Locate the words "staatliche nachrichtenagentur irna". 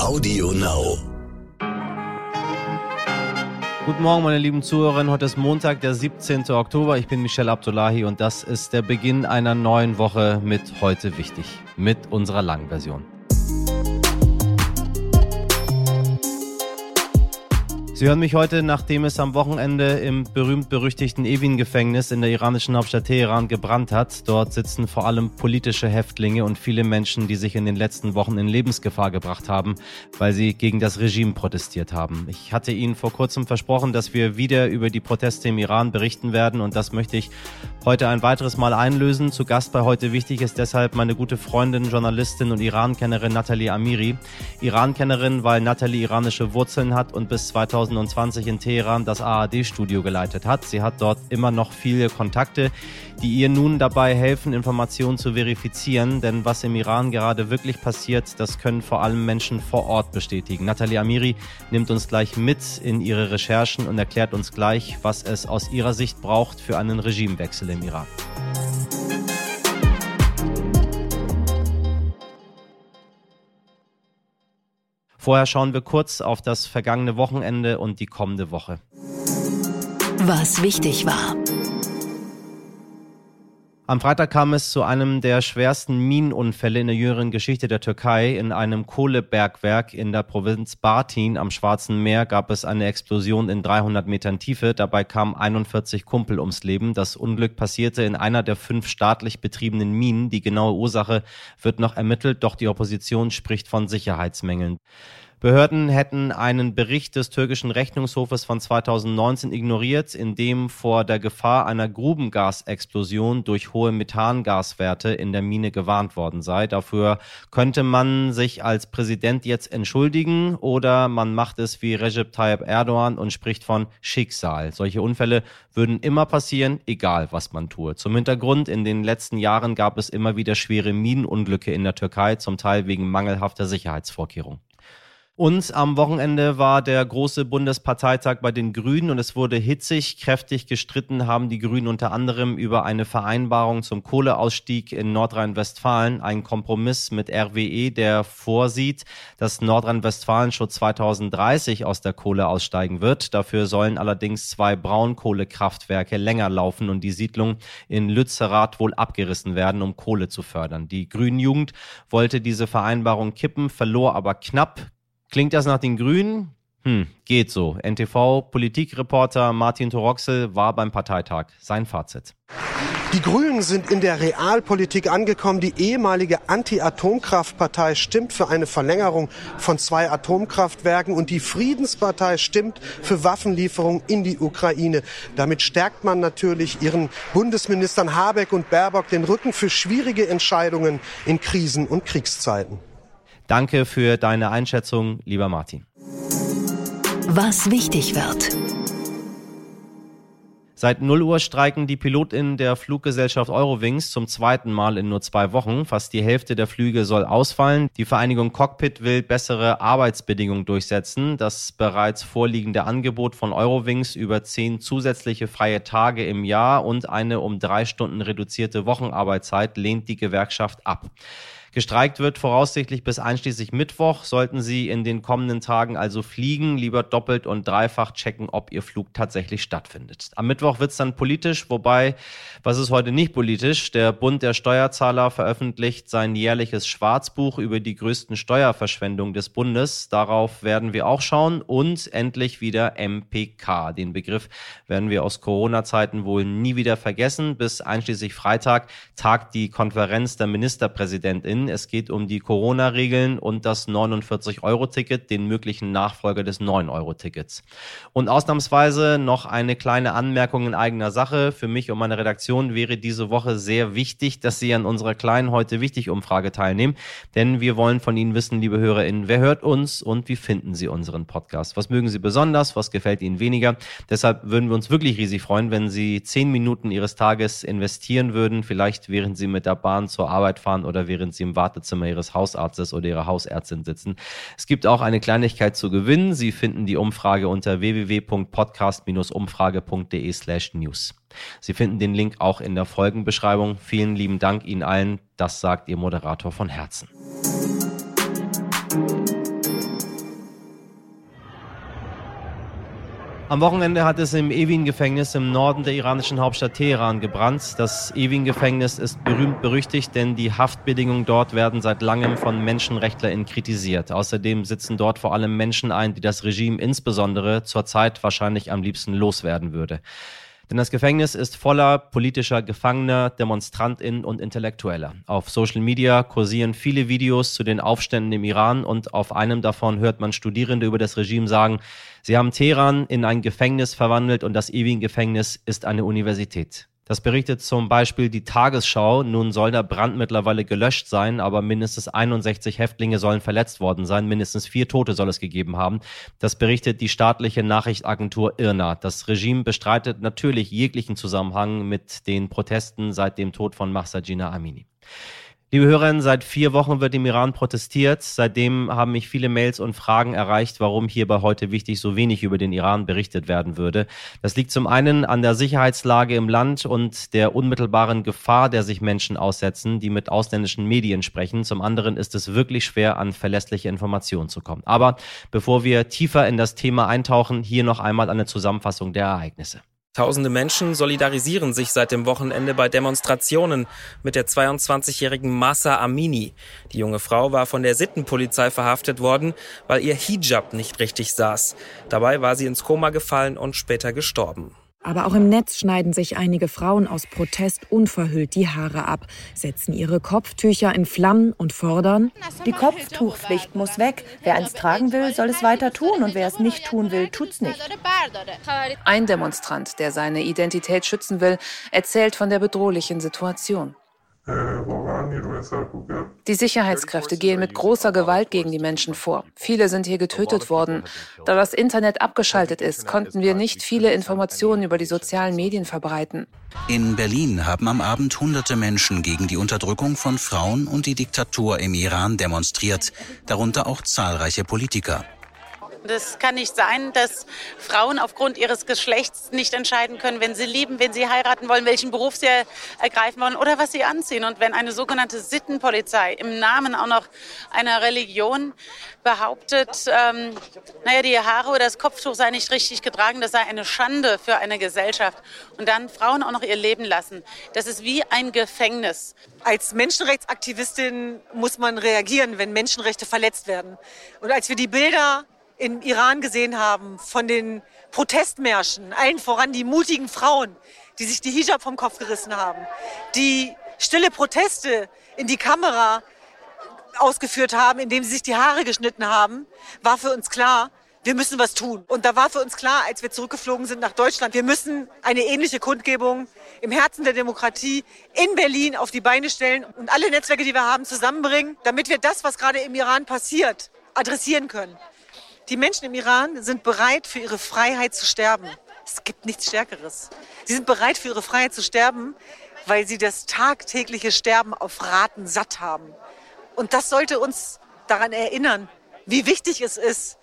347.08-348.96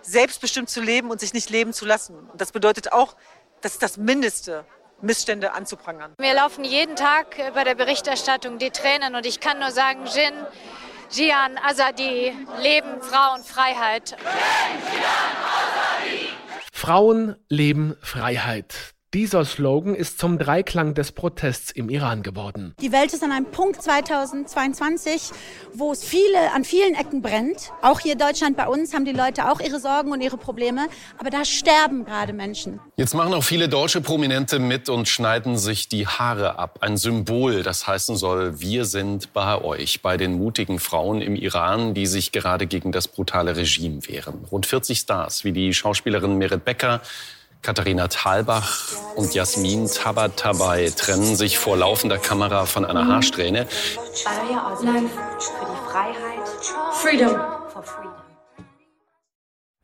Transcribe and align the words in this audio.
selbstbestimmt 0.00 0.70
zu 0.70 0.80
leben 0.80 1.10
und 1.10 1.20
sich 1.20 1.34
nicht 1.34 1.50
leben 1.50 1.74
zu 1.74 1.84
lassen. 1.84 2.16
Und 2.30 2.40
das 2.40 2.52
bedeutet 2.52 2.92
auch, 2.92 3.16
das 3.60 3.72
ist 3.72 3.82
das 3.82 3.98
Mindeste, 3.98 4.64
Missstände 5.02 5.52
anzuprangern. 5.52 6.14
Wir 6.18 6.34
laufen 6.34 6.64
jeden 6.64 6.96
Tag 6.96 7.36
bei 7.52 7.64
der 7.64 7.74
Berichterstattung 7.74 8.58
die 8.58 8.70
Tränen 8.70 9.14
und 9.14 9.26
ich 9.26 9.40
kann 9.40 9.58
nur 9.58 9.70
sagen, 9.70 10.06
Jin, 10.06 10.34
Jian 11.10 11.58
Azadi, 11.58 12.32
Leben, 12.60 13.00
Frauen, 13.00 13.42
Freiheit. 13.42 14.16
Frauen, 16.72 17.36
Leben, 17.48 17.96
Freiheit. 18.00 18.93
Dieser 19.14 19.44
Slogan 19.44 19.94
ist 19.94 20.18
zum 20.18 20.38
Dreiklang 20.40 20.94
des 20.94 21.12
Protests 21.12 21.70
im 21.70 21.88
Iran 21.88 22.24
geworden. 22.24 22.74
Die 22.80 22.90
Welt 22.90 23.12
ist 23.12 23.22
an 23.22 23.30
einem 23.30 23.46
Punkt 23.46 23.80
2022, 23.80 25.30
wo 25.72 25.92
es 25.92 26.02
viele, 26.02 26.50
an 26.52 26.64
vielen 26.64 26.96
Ecken 26.96 27.22
brennt. 27.22 27.70
Auch 27.80 28.00
hier 28.00 28.14
in 28.14 28.18
Deutschland 28.18 28.56
bei 28.56 28.66
uns 28.66 28.92
haben 28.92 29.04
die 29.04 29.12
Leute 29.12 29.48
auch 29.48 29.60
ihre 29.60 29.78
Sorgen 29.78 30.10
und 30.10 30.20
ihre 30.20 30.36
Probleme. 30.36 30.88
Aber 31.16 31.30
da 31.30 31.44
sterben 31.44 32.04
gerade 32.04 32.32
Menschen. 32.32 32.80
Jetzt 32.96 33.14
machen 33.14 33.34
auch 33.34 33.44
viele 33.44 33.68
deutsche 33.68 34.00
Prominente 34.00 34.58
mit 34.58 34.88
und 34.88 35.06
schneiden 35.06 35.58
sich 35.58 35.88
die 35.88 36.08
Haare 36.08 36.58
ab. 36.58 36.78
Ein 36.80 36.96
Symbol, 36.96 37.62
das 37.62 37.86
heißen 37.86 38.16
soll, 38.16 38.58
wir 38.60 38.84
sind 38.84 39.32
bei 39.32 39.62
euch, 39.62 40.02
bei 40.02 40.16
den 40.16 40.38
mutigen 40.38 40.80
Frauen 40.80 41.22
im 41.22 41.36
Iran, 41.36 41.94
die 41.94 42.06
sich 42.06 42.32
gerade 42.32 42.66
gegen 42.66 42.90
das 42.90 43.06
brutale 43.06 43.56
Regime 43.56 44.04
wehren. 44.08 44.44
Rund 44.50 44.66
40 44.66 44.98
Stars 44.98 45.44
wie 45.44 45.52
die 45.52 45.72
Schauspielerin 45.72 46.36
Merit 46.36 46.64
Becker, 46.64 47.00
Katharina 47.64 48.08
Thalbach 48.08 48.92
und 49.16 49.32
Jasmin 49.32 49.88
Tabatabai 49.88 50.92
trennen 50.94 51.34
sich 51.34 51.58
vor 51.58 51.78
laufender 51.78 52.18
Kamera 52.18 52.66
von 52.66 52.84
einer 52.84 53.08
Haarsträhne. 53.08 53.66
Freiheit. 55.90 56.44
Freedom. 56.92 57.40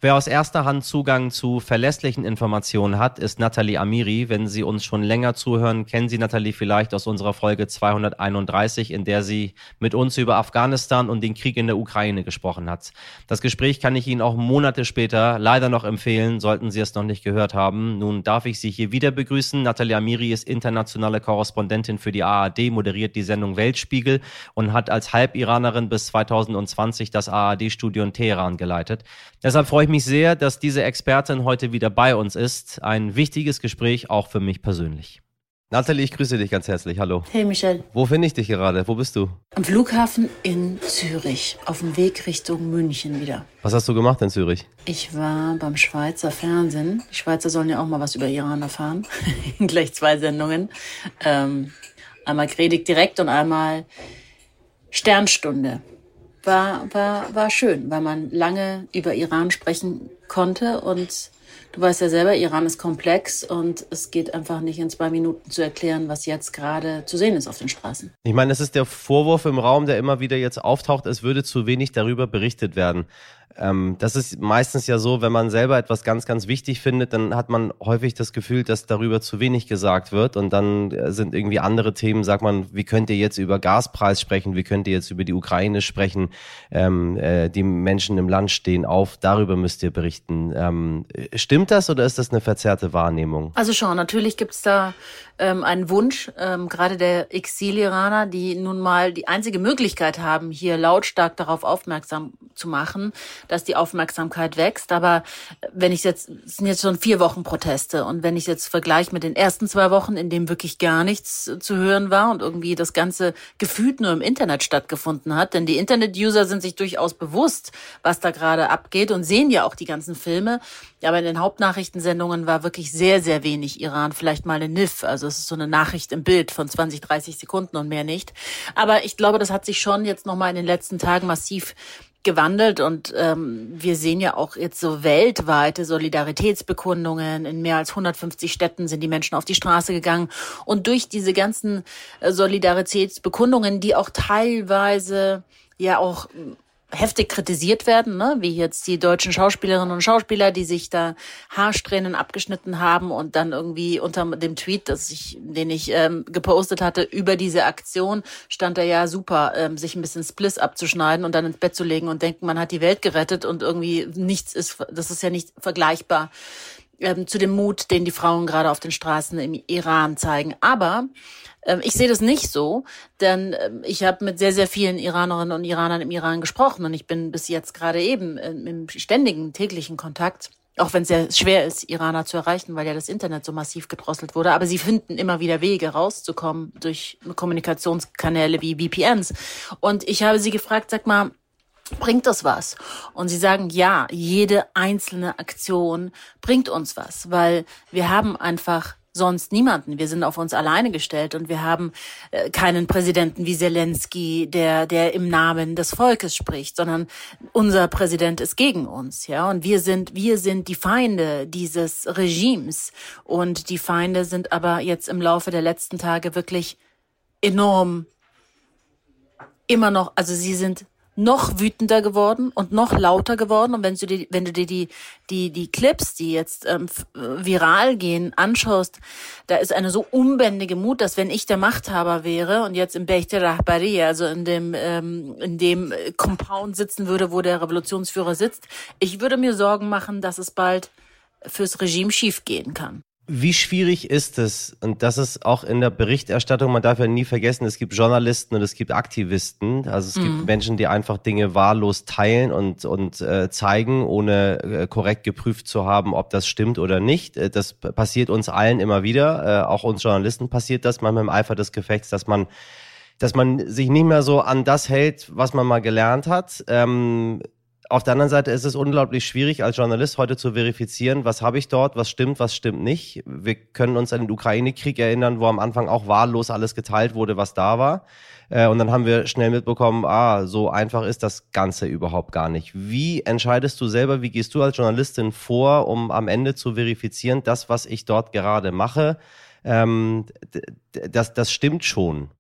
Wer 0.03 0.15
aus 0.15 0.27
erster 0.27 0.65
Hand 0.65 0.83
Zugang 0.83 1.31
zu 1.31 1.61
verlässlichen 1.61 2.25
Informationen 2.25 2.99
hat, 2.99 3.19
ist 3.19 3.39
Nathalie 3.39 3.79
Amiri. 3.79 4.31
Wenn 4.31 4.49
Sie 4.49 4.63
uns 4.63 4.83
schon 4.83 5.03
länger 5.03 5.35
zuhören, 5.35 5.85
kennen 5.85 6.09
Sie 6.09 6.17
Nathalie 6.17 6.55
vielleicht 6.55 6.95
aus 6.95 7.07
unserer 7.07 7.35
Folge 7.35 7.67
231, 7.67 8.93
in 8.93 9.05
der 9.05 9.23
sie 9.23 9.53
mit 9.79 9.95
uns 9.95 10.17
über 10.17 10.37
Afghanistan 10.37 11.11
und 11.11 11.23
den 11.23 11.35
Krieg 11.35 11.59
in 11.59 11.67
der 11.67 11.77
Ukraine 11.77 12.25
gesprochen 12.25 12.71
hat. 12.71 12.95
Das 13.27 13.43
Gespräch 13.43 13.79
kann 13.79 13.95
ich 13.95 14.07
Ihnen 14.07 14.23
auch 14.23 14.37
Monate 14.37 14.87
später 14.87 15.39
leider 15.39 15.69
noch 15.69 15.85
empfehlen, 15.85 16.41
sollten 16.41 16.71
Sie 16.71 16.81
es 16.81 16.95
noch 16.95 17.03
nicht 17.03 17.23
gehört 17.23 17.53
haben. 17.53 17.99
Nun 17.99 18.23
darf 18.23 18.47
ich 18.47 18.59
Sie 18.59 18.71
hier 18.71 18.93
wieder 18.93 19.11
begrüßen. 19.11 19.63
Nathalie 19.63 19.99
Amiri 19.99 20.33
ist 20.33 20.49
internationale 20.49 21.21
Korrespondentin 21.21 21.99
für 21.99 22.11
die 22.11 22.23
ARD, 22.23 22.71
moderiert 22.71 23.17
die 23.17 23.23
Sendung 23.23 23.59
Weltspiegel 23.59 24.23
und 24.55 24.73
hat 24.73 24.89
als 24.89 25.13
Halbiranerin 25.13 25.91
bis 25.91 26.07
2020 26.07 27.11
das 27.11 27.29
ARD-Studio 27.29 28.03
in 28.03 28.15
Teheran 28.15 28.57
geleitet. 28.57 29.05
Deshalb 29.43 29.67
freue 29.67 29.85
ich 29.85 29.90
mich 29.91 30.05
sehr, 30.05 30.37
dass 30.37 30.59
diese 30.59 30.83
Expertin 30.83 31.45
heute 31.45 31.73
wieder 31.73 31.91
bei 31.91 32.17
uns 32.17 32.37
ist. 32.37 32.83
Ein 32.83 33.17
wichtiges 33.17 33.61
Gespräch, 33.61 34.09
auch 34.09 34.29
für 34.29 34.41
mich 34.41 34.63
persönlich. 34.63 35.21
Nathalie, 35.73 36.03
ich 36.03 36.11
grüße 36.11 36.37
dich 36.37 36.51
ganz 36.51 36.67
herzlich. 36.67 36.99
Hallo. 36.99 37.23
Hey 37.31 37.45
Michel. 37.45 37.85
Wo 37.93 38.05
finde 38.05 38.27
ich 38.27 38.35
dich 38.35 38.49
gerade? 38.49 38.89
Wo 38.89 38.97
bist 38.97 39.15
du? 39.15 39.29
Am 39.55 39.63
Flughafen 39.63 40.29
in 40.43 40.81
Zürich, 40.81 41.59
auf 41.65 41.79
dem 41.79 41.97
Weg 41.97 42.27
Richtung 42.27 42.71
München 42.71 43.21
wieder. 43.21 43.45
Was 43.63 43.73
hast 43.73 43.89
du 43.89 43.95
gemacht 43.95 44.21
in 44.21 44.31
Zürich? 44.31 44.67
Ich 44.85 45.15
war 45.15 45.55
beim 45.55 45.77
Schweizer 45.77 46.33
Fernsehen. 46.33 47.05
Die 47.09 47.15
Schweizer 47.15 47.51
sollen 47.51 47.69
ja 47.69 47.81
auch 47.81 47.87
mal 47.87 48.01
was 48.01 48.17
über 48.17 48.27
Iran 48.27 48.63
erfahren. 48.63 49.07
Gleich 49.61 49.95
zwei 49.95 50.19
Sendungen. 50.19 50.71
Ähm, 51.25 51.71
einmal 52.25 52.49
Predigt 52.49 52.89
direkt 52.89 53.21
und 53.21 53.29
einmal 53.29 53.85
Sternstunde. 54.91 55.83
War, 56.43 56.89
war, 56.93 57.35
war 57.35 57.51
schön, 57.51 57.91
weil 57.91 58.01
man 58.01 58.31
lange 58.31 58.89
über 58.95 59.15
Iran 59.15 59.51
sprechen 59.51 60.11
konnte 60.29 60.81
und 60.81 61.31
Du 61.73 61.81
weißt 61.81 62.01
ja 62.01 62.09
selber, 62.09 62.35
Iran 62.35 62.67
ist 62.67 62.79
komplex 62.79 63.45
und 63.45 63.87
es 63.91 64.11
geht 64.11 64.35
einfach 64.35 64.61
nicht 64.61 64.79
in 64.79 64.91
zwei 64.91 65.09
Minuten 65.11 65.51
zu 65.51 65.63
erklären, 65.63 66.09
was 66.09 66.27
jetzt 66.27 66.53
gerade 66.53 67.05
zu 67.07 67.17
sehen 67.17 67.37
ist 67.37 67.47
auf 67.47 67.59
den 67.59 67.69
Straßen. 67.69 68.13
Ich 68.25 68.35
meine, 68.35 68.53
es 68.53 68.61
ist 68.61 68.75
der 68.75 68.85
Vorwurf 68.85 69.45
im 69.45 69.59
Raum, 69.59 69.87
der 69.87 69.99
immer 69.99 70.19
wieder 70.21 70.37
jetzt 70.37 70.63
auftaucht, 70.63 71.07
es 71.07 71.23
würde 71.23 71.45
zu 71.45 71.67
wenig 71.67 71.93
darüber 71.93 72.27
berichtet 72.27 72.75
werden. 72.75 73.07
Ähm, 73.57 73.97
das 73.99 74.17
ist 74.17 74.41
meistens 74.41 74.87
ja 74.87 74.99
so, 74.99 75.23
wenn 75.23 75.33
man 75.33 75.51
selber 75.51 75.77
etwas 75.77 76.05
ganz, 76.05 76.25
ganz 76.25 76.47
wichtig 76.47 76.81
findet, 76.81 77.13
dann 77.13 77.35
hat 77.35 77.49
man 77.49 77.73
häufig 77.81 78.15
das 78.15 78.33
Gefühl, 78.33 78.63
dass 78.63 78.87
darüber 78.87 79.21
zu 79.21 79.41
wenig 79.41 79.67
gesagt 79.67 80.13
wird 80.13 80.37
und 80.37 80.53
dann 80.53 80.91
äh, 80.93 81.13
sind 81.13 81.35
irgendwie 81.35 81.59
andere 81.59 81.93
Themen, 81.93 82.23
sagt 82.23 82.43
man, 82.43 82.67
wie 82.73 82.85
könnt 82.85 83.11
ihr 83.11 83.17
jetzt 83.17 83.39
über 83.39 83.59
Gaspreis 83.59 84.21
sprechen, 84.21 84.55
wie 84.55 84.63
könnt 84.63 84.87
ihr 84.87 84.95
jetzt 84.95 85.11
über 85.11 85.25
die 85.25 85.33
Ukraine 85.33 85.83
sprechen, 85.83 86.31
ähm, 86.71 87.17
äh, 87.17 87.49
die 87.49 87.63
Menschen 87.63 88.19
im 88.19 88.29
Land 88.29 88.51
stehen 88.51 88.85
auf, 88.85 89.17
darüber 89.19 89.57
müsst 89.57 89.83
ihr 89.83 89.91
berichten. 89.91 90.53
Ähm, 90.55 91.05
stimmt 91.41 91.71
das 91.71 91.91
oder 91.91 92.05
ist 92.05 92.19
das 92.19 92.31
eine 92.31 92.41
verzerrte 92.41 92.93
Wahrnehmung? 92.93 93.53
Also 93.55 93.73
schon, 93.73 93.97
natürlich 93.97 94.37
gibt's 94.37 94.63
da 94.63 94.95
ähm, 95.41 95.65
einen 95.65 95.89
Wunsch, 95.89 96.31
ähm, 96.39 96.69
gerade 96.69 96.99
der 96.99 97.35
Exil-Iraner, 97.35 98.27
die 98.27 98.55
nun 98.55 98.79
mal 98.79 99.13
die 99.13 99.27
einzige 99.27 99.59
Möglichkeit 99.59 100.19
haben, 100.19 100.51
hier 100.51 100.77
lautstark 100.77 101.37
darauf 101.37 101.65
aufmerksam 101.65 102.35
zu 102.55 102.69
machen, 102.69 103.13
dass 103.49 103.65
die 103.65 103.75
Aufmerksamkeit 103.75 104.59
wächst. 104.59 104.93
Aber 104.93 105.25
wenn 105.73 105.93
ich 105.93 106.05
jetzt, 106.05 106.29
es 106.45 106.59
sind 106.59 106.67
jetzt 106.67 106.83
schon 106.83 106.99
vier 106.99 107.21
Wochen 107.21 107.43
Proteste 107.43 108.05
und 108.05 108.23
wenn 108.23 108.37
ich 108.37 108.47
jetzt 108.47 108.69
vergleiche 108.69 109.15
mit 109.15 109.23
den 109.23 109.35
ersten 109.35 109.67
zwei 109.67 109.91
Wochen, 109.91 110.19
in 110.19 110.29
dem 110.29 110.51
wirklich 110.51 110.79
gar 110.79 111.05
nichts 111.05 111.51
zu 111.59 111.77
hören 111.77 112.11
war 112.11 112.31
und 112.31 112.43
irgendwie 112.43 112.75
das 112.75 112.93
Ganze 112.93 113.33
gefühlt 113.57 114.01
nur 114.01 114.13
im 114.13 114.21
Internet 114.21 114.63
stattgefunden 114.63 115.35
hat, 115.35 115.55
denn 115.55 115.65
die 115.65 115.79
Internet-User 115.79 116.45
sind 116.45 116.61
sich 116.61 116.75
durchaus 116.75 117.15
bewusst, 117.15 117.73
was 118.03 118.21
da 118.21 118.31
gerade 118.31 118.69
abgeht 118.69 119.11
und 119.11 119.25
sehen 119.25 119.51
ja 119.51 119.65
auch 119.65 119.75
die 119.75 119.87
ganzen 119.87 120.15
Filme. 120.15 120.61
Aber 121.03 121.19
in 121.19 121.25
den 121.25 121.41
Hauptnachrichtensendungen 121.41 122.47
war 122.47 122.63
wirklich 122.63 122.93
sehr, 122.93 123.23
sehr 123.23 123.43
wenig 123.43 123.81
Iran, 123.81 124.13
vielleicht 124.13 124.45
mal 124.45 124.57
eine 124.57 124.69
NIF, 124.69 125.03
also 125.03 125.30
es 125.31 125.39
ist 125.39 125.49
so 125.49 125.55
eine 125.55 125.67
Nachricht 125.69 126.13
im 126.13 126.23
Bild 126.23 126.51
von 126.51 126.69
20, 126.69 127.01
30 127.01 127.39
Sekunden 127.39 127.77
und 127.77 127.89
mehr 127.89 128.05
nicht. 128.05 128.33
Aber 128.75 129.05
ich 129.05 129.17
glaube, 129.17 129.39
das 129.39 129.51
hat 129.51 129.65
sich 129.65 129.81
schon 129.81 130.05
jetzt 130.05 130.27
nochmal 130.27 130.51
in 130.51 130.57
den 130.57 130.67
letzten 130.67 130.99
Tagen 130.99 131.27
massiv 131.27 131.75
gewandelt 132.23 132.81
und 132.81 133.15
ähm, 133.17 133.69
wir 133.73 133.97
sehen 133.97 134.21
ja 134.21 134.37
auch 134.37 134.57
jetzt 134.57 134.79
so 134.79 135.03
weltweite 135.03 135.87
Solidaritätsbekundungen. 135.87 137.47
In 137.47 137.63
mehr 137.63 137.77
als 137.77 137.91
150 137.91 138.53
Städten 138.53 138.89
sind 138.89 139.01
die 139.03 139.09
Menschen 139.09 139.37
auf 139.37 139.47
die 139.47 139.55
Straße 139.55 139.95
gegangen 139.95 140.29
und 140.67 140.87
durch 140.87 141.09
diese 141.09 141.33
ganzen 141.33 141.83
äh, 142.21 142.31
Solidaritätsbekundungen, 142.31 143.81
die 143.81 143.95
auch 143.95 144.11
teilweise 144.11 145.45
ja 145.79 145.97
auch 145.97 146.29
heftig 146.93 147.29
kritisiert 147.29 147.87
werden, 147.87 148.17
ne? 148.17 148.37
wie 148.41 148.55
jetzt 148.55 148.87
die 148.87 148.99
deutschen 148.99 149.33
Schauspielerinnen 149.33 149.93
und 149.93 150.03
Schauspieler, 150.03 150.51
die 150.51 150.65
sich 150.65 150.91
da 150.91 151.15
Haarsträhnen 151.51 152.15
abgeschnitten 152.15 152.81
haben 152.81 153.11
und 153.11 153.37
dann 153.37 153.53
irgendwie 153.53 154.01
unter 154.01 154.25
dem 154.37 154.57
Tweet, 154.57 154.89
das 154.89 155.11
ich, 155.11 155.39
den 155.41 155.71
ich 155.71 155.91
ähm, 155.93 156.25
gepostet 156.29 156.81
hatte, 156.81 157.03
über 157.03 157.37
diese 157.37 157.65
Aktion 157.65 158.23
stand 158.49 158.79
da 158.79 158.83
ja 158.83 159.07
super, 159.07 159.53
ähm, 159.57 159.79
sich 159.79 159.95
ein 159.95 160.03
bisschen 160.03 160.25
Spliss 160.25 160.59
abzuschneiden 160.59 161.25
und 161.25 161.35
dann 161.35 161.47
ins 161.47 161.59
Bett 161.59 161.75
zu 161.75 161.85
legen 161.85 162.09
und 162.09 162.23
denken, 162.23 162.47
man 162.47 162.59
hat 162.59 162.73
die 162.73 162.81
Welt 162.81 163.03
gerettet 163.03 163.45
und 163.45 163.63
irgendwie 163.63 164.07
nichts 164.15 164.55
ist, 164.55 164.79
das 164.91 165.11
ist 165.11 165.23
ja 165.23 165.31
nicht 165.31 165.53
vergleichbar 165.59 166.31
ähm, 167.01 167.27
zu 167.27 167.39
dem 167.39 167.51
Mut, 167.51 167.91
den 167.91 168.05
die 168.05 168.11
Frauen 168.11 168.47
gerade 168.47 168.71
auf 168.71 168.81
den 168.81 168.91
Straßen 168.91 169.39
im 169.39 169.61
Iran 169.67 170.17
zeigen. 170.17 170.55
Aber 170.61 171.09
ähm, 171.67 171.81
ich 171.83 171.93
sehe 171.93 172.09
das 172.09 172.21
nicht 172.21 172.51
so, 172.51 172.85
denn 173.21 173.57
ähm, 173.59 173.83
ich 173.85 174.05
habe 174.05 174.25
mit 174.25 174.39
sehr, 174.39 174.53
sehr 174.53 174.67
vielen 174.67 174.99
Iranerinnen 174.99 175.53
und 175.53 175.65
Iranern 175.65 176.01
im 176.01 176.11
Iran 176.11 176.41
gesprochen 176.41 176.85
und 176.85 176.95
ich 176.95 177.07
bin 177.07 177.33
bis 177.33 177.49
jetzt 177.49 177.75
gerade 177.75 178.01
eben 178.01 178.39
im 178.39 178.89
ständigen 178.89 179.53
täglichen 179.53 179.97
Kontakt. 179.97 180.51
Auch 180.79 180.93
wenn 180.95 181.03
es 181.03 181.09
sehr 181.09 181.31
schwer 181.31 181.67
ist, 181.67 181.91
Iraner 181.91 182.25
zu 182.25 182.39
erreichen, 182.39 182.75
weil 182.75 182.87
ja 182.87 182.95
das 182.95 183.09
Internet 183.09 183.45
so 183.45 183.53
massiv 183.53 183.89
gedrosselt 183.89 184.35
wurde. 184.35 184.53
Aber 184.53 184.67
sie 184.67 184.79
finden 184.79 185.19
immer 185.19 185.41
wieder 185.41 185.61
Wege 185.61 185.91
rauszukommen 185.91 186.73
durch 186.81 187.19
Kommunikationskanäle 187.37 188.63
wie 188.63 188.77
VPNs. 188.77 189.35
Und 189.81 190.09
ich 190.09 190.23
habe 190.23 190.39
sie 190.39 190.51
gefragt, 190.51 190.91
sag 190.91 191.07
mal, 191.07 191.33
bringt 191.99 192.27
das 192.27 192.45
was? 192.45 192.77
Und 193.15 193.29
sie 193.29 193.39
sagen, 193.39 193.71
ja, 193.71 194.07
jede 194.11 194.65
einzelne 194.75 195.39
Aktion 195.39 196.13
bringt 196.41 196.69
uns 196.69 196.97
was, 196.97 197.31
weil 197.31 197.65
wir 197.91 198.09
haben 198.09 198.37
einfach 198.37 198.97
sonst 199.13 199.53
niemanden. 199.53 199.99
Wir 199.99 200.07
sind 200.09 200.23
auf 200.23 200.39
uns 200.39 200.55
alleine 200.55 200.91
gestellt 200.91 201.35
und 201.35 201.49
wir 201.49 201.63
haben 201.63 201.93
äh, 202.31 202.51
keinen 202.51 202.87
Präsidenten 202.87 203.45
wie 203.45 203.57
Zelensky, 203.57 204.47
der 204.49 204.87
der 204.87 205.15
im 205.15 205.29
Namen 205.29 205.75
des 205.75 205.95
Volkes 205.95 206.37
spricht, 206.37 206.77
sondern 206.77 207.09
unser 207.53 207.89
Präsident 207.89 208.41
ist 208.41 208.57
gegen 208.57 208.87
uns, 208.87 209.27
ja, 209.27 209.51
und 209.51 209.65
wir 209.65 209.81
sind 209.81 210.15
wir 210.15 210.39
sind 210.39 210.69
die 210.69 210.77
Feinde 210.77 211.47
dieses 211.47 212.07
Regimes 212.07 212.93
und 213.25 213.69
die 213.69 213.79
Feinde 213.79 214.25
sind 214.25 214.53
aber 214.53 214.79
jetzt 214.81 215.09
im 215.09 215.21
Laufe 215.21 215.51
der 215.51 215.63
letzten 215.63 215.99
Tage 215.99 216.35
wirklich 216.37 216.79
enorm 217.43 218.07
immer 219.67 219.91
noch, 219.91 220.13
also 220.17 220.35
sie 220.35 220.55
sind 220.55 220.85
noch 221.23 221.61
wütender 221.61 222.03
geworden 222.03 222.51
und 222.55 222.73
noch 222.73 222.93
lauter 222.97 223.37
geworden. 223.37 223.75
Und 223.75 223.83
wenn 223.83 223.95
du 223.95 224.07
dir, 224.07 224.27
wenn 224.31 224.45
du 224.45 224.53
dir 224.53 224.67
die, 224.67 224.89
die, 225.29 225.51
die 225.51 225.71
Clips, 225.71 226.15
die 226.15 226.33
jetzt 226.33 226.67
ähm, 226.67 226.87
viral 227.15 227.97
gehen, 227.97 228.33
anschaust, 228.37 228.99
da 229.47 229.57
ist 229.57 229.73
eine 229.73 229.91
so 229.91 230.07
unbändige 230.11 230.77
Mut, 230.77 231.01
dass 231.01 231.17
wenn 231.17 231.31
ich 231.31 231.47
der 231.47 231.57
Machthaber 231.57 232.25
wäre 232.25 232.63
und 232.65 232.75
jetzt 232.75 232.97
im 232.97 233.07
Bechte 233.07 233.43
Rahbari, 233.43 234.03
also 234.03 234.27
in 234.27 234.45
dem, 234.45 234.75
ähm, 234.75 235.37
in 235.41 235.59
dem 235.59 235.93
Compound 236.17 236.77
sitzen 236.77 237.07
würde, 237.07 237.31
wo 237.31 237.43
der 237.43 237.61
Revolutionsführer 237.61 238.35
sitzt, 238.35 238.67
ich 238.99 239.21
würde 239.21 239.37
mir 239.37 239.55
Sorgen 239.55 239.89
machen, 239.89 240.21
dass 240.21 240.39
es 240.39 240.51
bald 240.51 240.91
fürs 241.47 241.81
Regime 241.81 242.11
schiefgehen 242.11 242.75
kann. 242.75 243.05
Wie 243.27 243.55
schwierig 243.55 244.11
ist 244.11 244.39
es? 244.39 244.77
Und 244.81 245.05
das 245.05 245.17
ist 245.17 245.47
auch 245.47 245.63
in 245.63 245.81
der 245.81 245.91
Berichterstattung, 245.91 246.73
man 246.73 246.83
darf 246.83 246.99
ja 246.99 247.07
nie 247.07 247.25
vergessen, 247.25 247.65
es 247.65 247.79
gibt 247.79 247.95
Journalisten 247.95 248.57
und 248.57 248.63
es 248.63 248.75
gibt 248.75 248.91
Aktivisten. 248.91 249.87
Also 249.87 250.09
es 250.09 250.17
mhm. 250.17 250.23
gibt 250.23 250.47
Menschen, 250.47 250.77
die 250.77 250.89
einfach 250.89 251.17
Dinge 251.17 251.55
wahllos 251.55 252.05
teilen 252.07 252.51
und, 252.51 252.85
und 252.85 253.21
äh, 253.21 253.49
zeigen, 253.49 254.05
ohne 254.05 254.63
äh, 254.63 254.87
korrekt 254.89 255.23
geprüft 255.23 255.69
zu 255.69 255.87
haben, 255.87 256.13
ob 256.13 256.31
das 256.31 256.49
stimmt 256.49 256.79
oder 256.79 256.99
nicht. 256.99 257.37
Äh, 257.37 257.51
das 257.51 257.75
passiert 257.75 258.31
uns 258.31 258.49
allen 258.49 258.81
immer 258.81 259.05
wieder. 259.05 259.63
Äh, 259.63 259.67
auch 259.67 259.85
uns 259.85 260.03
Journalisten 260.03 260.49
passiert 260.49 260.85
das 260.85 261.01
manchmal 261.01 261.23
im 261.23 261.31
Eifer 261.31 261.55
des 261.55 261.71
Gefechts, 261.71 262.11
dass 262.11 262.27
man 262.27 262.49
dass 263.21 263.35
man 263.35 263.69
sich 263.69 263.91
nicht 263.91 264.05
mehr 264.05 264.23
so 264.23 264.41
an 264.41 264.65
das 264.65 264.89
hält, 264.89 265.31
was 265.37 265.53
man 265.53 265.67
mal 265.67 265.81
gelernt 265.81 266.27
hat. 266.27 266.65
Ähm, 266.69 267.43
auf 267.91 268.05
der 268.05 268.13
anderen 268.13 268.31
Seite 268.31 268.53
ist 268.53 268.65
es 268.65 268.77
unglaublich 268.77 269.27
schwierig, 269.27 269.65
als 269.65 269.77
Journalist 269.77 270.17
heute 270.17 270.37
zu 270.37 270.53
verifizieren, 270.53 271.25
was 271.25 271.43
habe 271.43 271.59
ich 271.59 271.67
dort, 271.67 271.97
was 271.97 272.09
stimmt, 272.09 272.39
was 272.39 272.55
stimmt 272.55 272.83
nicht. 272.83 273.23
Wir 273.27 273.57
können 273.57 273.97
uns 273.97 274.13
an 274.13 274.23
den 274.23 274.31
Ukraine-Krieg 274.31 274.99
erinnern, 275.01 275.41
wo 275.41 275.47
am 275.47 275.59
Anfang 275.59 275.89
auch 275.89 276.07
wahllos 276.07 276.51
alles 276.51 276.77
geteilt 276.77 277.15
wurde, 277.15 277.37
was 277.37 277.53
da 277.53 277.81
war. 277.81 278.07
Äh, 278.49 278.69
und 278.69 278.79
dann 278.79 278.93
haben 278.93 279.07
wir 279.07 279.27
schnell 279.27 279.51
mitbekommen, 279.51 280.05
ah, 280.05 280.47
so 280.47 280.71
einfach 280.71 281.03
ist 281.05 281.25
das 281.25 281.51
Ganze 281.51 281.87
überhaupt 281.87 282.31
gar 282.31 282.49
nicht. 282.49 282.71
Wie 282.75 283.23
entscheidest 283.23 283.81
du 283.81 283.89
selber, 283.89 284.23
wie 284.23 284.31
gehst 284.31 284.55
du 284.55 284.63
als 284.63 284.77
Journalistin 284.77 285.33
vor, 285.33 285.89
um 285.89 286.13
am 286.13 286.29
Ende 286.29 286.55
zu 286.55 286.75
verifizieren, 286.75 287.43
das, 287.43 287.69
was 287.69 287.87
ich 287.87 288.05
dort 288.05 288.31
gerade 288.31 288.71
mache, 288.71 289.19
ähm, 289.65 290.27
das, 290.93 291.35
das 291.35 291.51
stimmt 291.51 291.85
schon? 291.85 292.31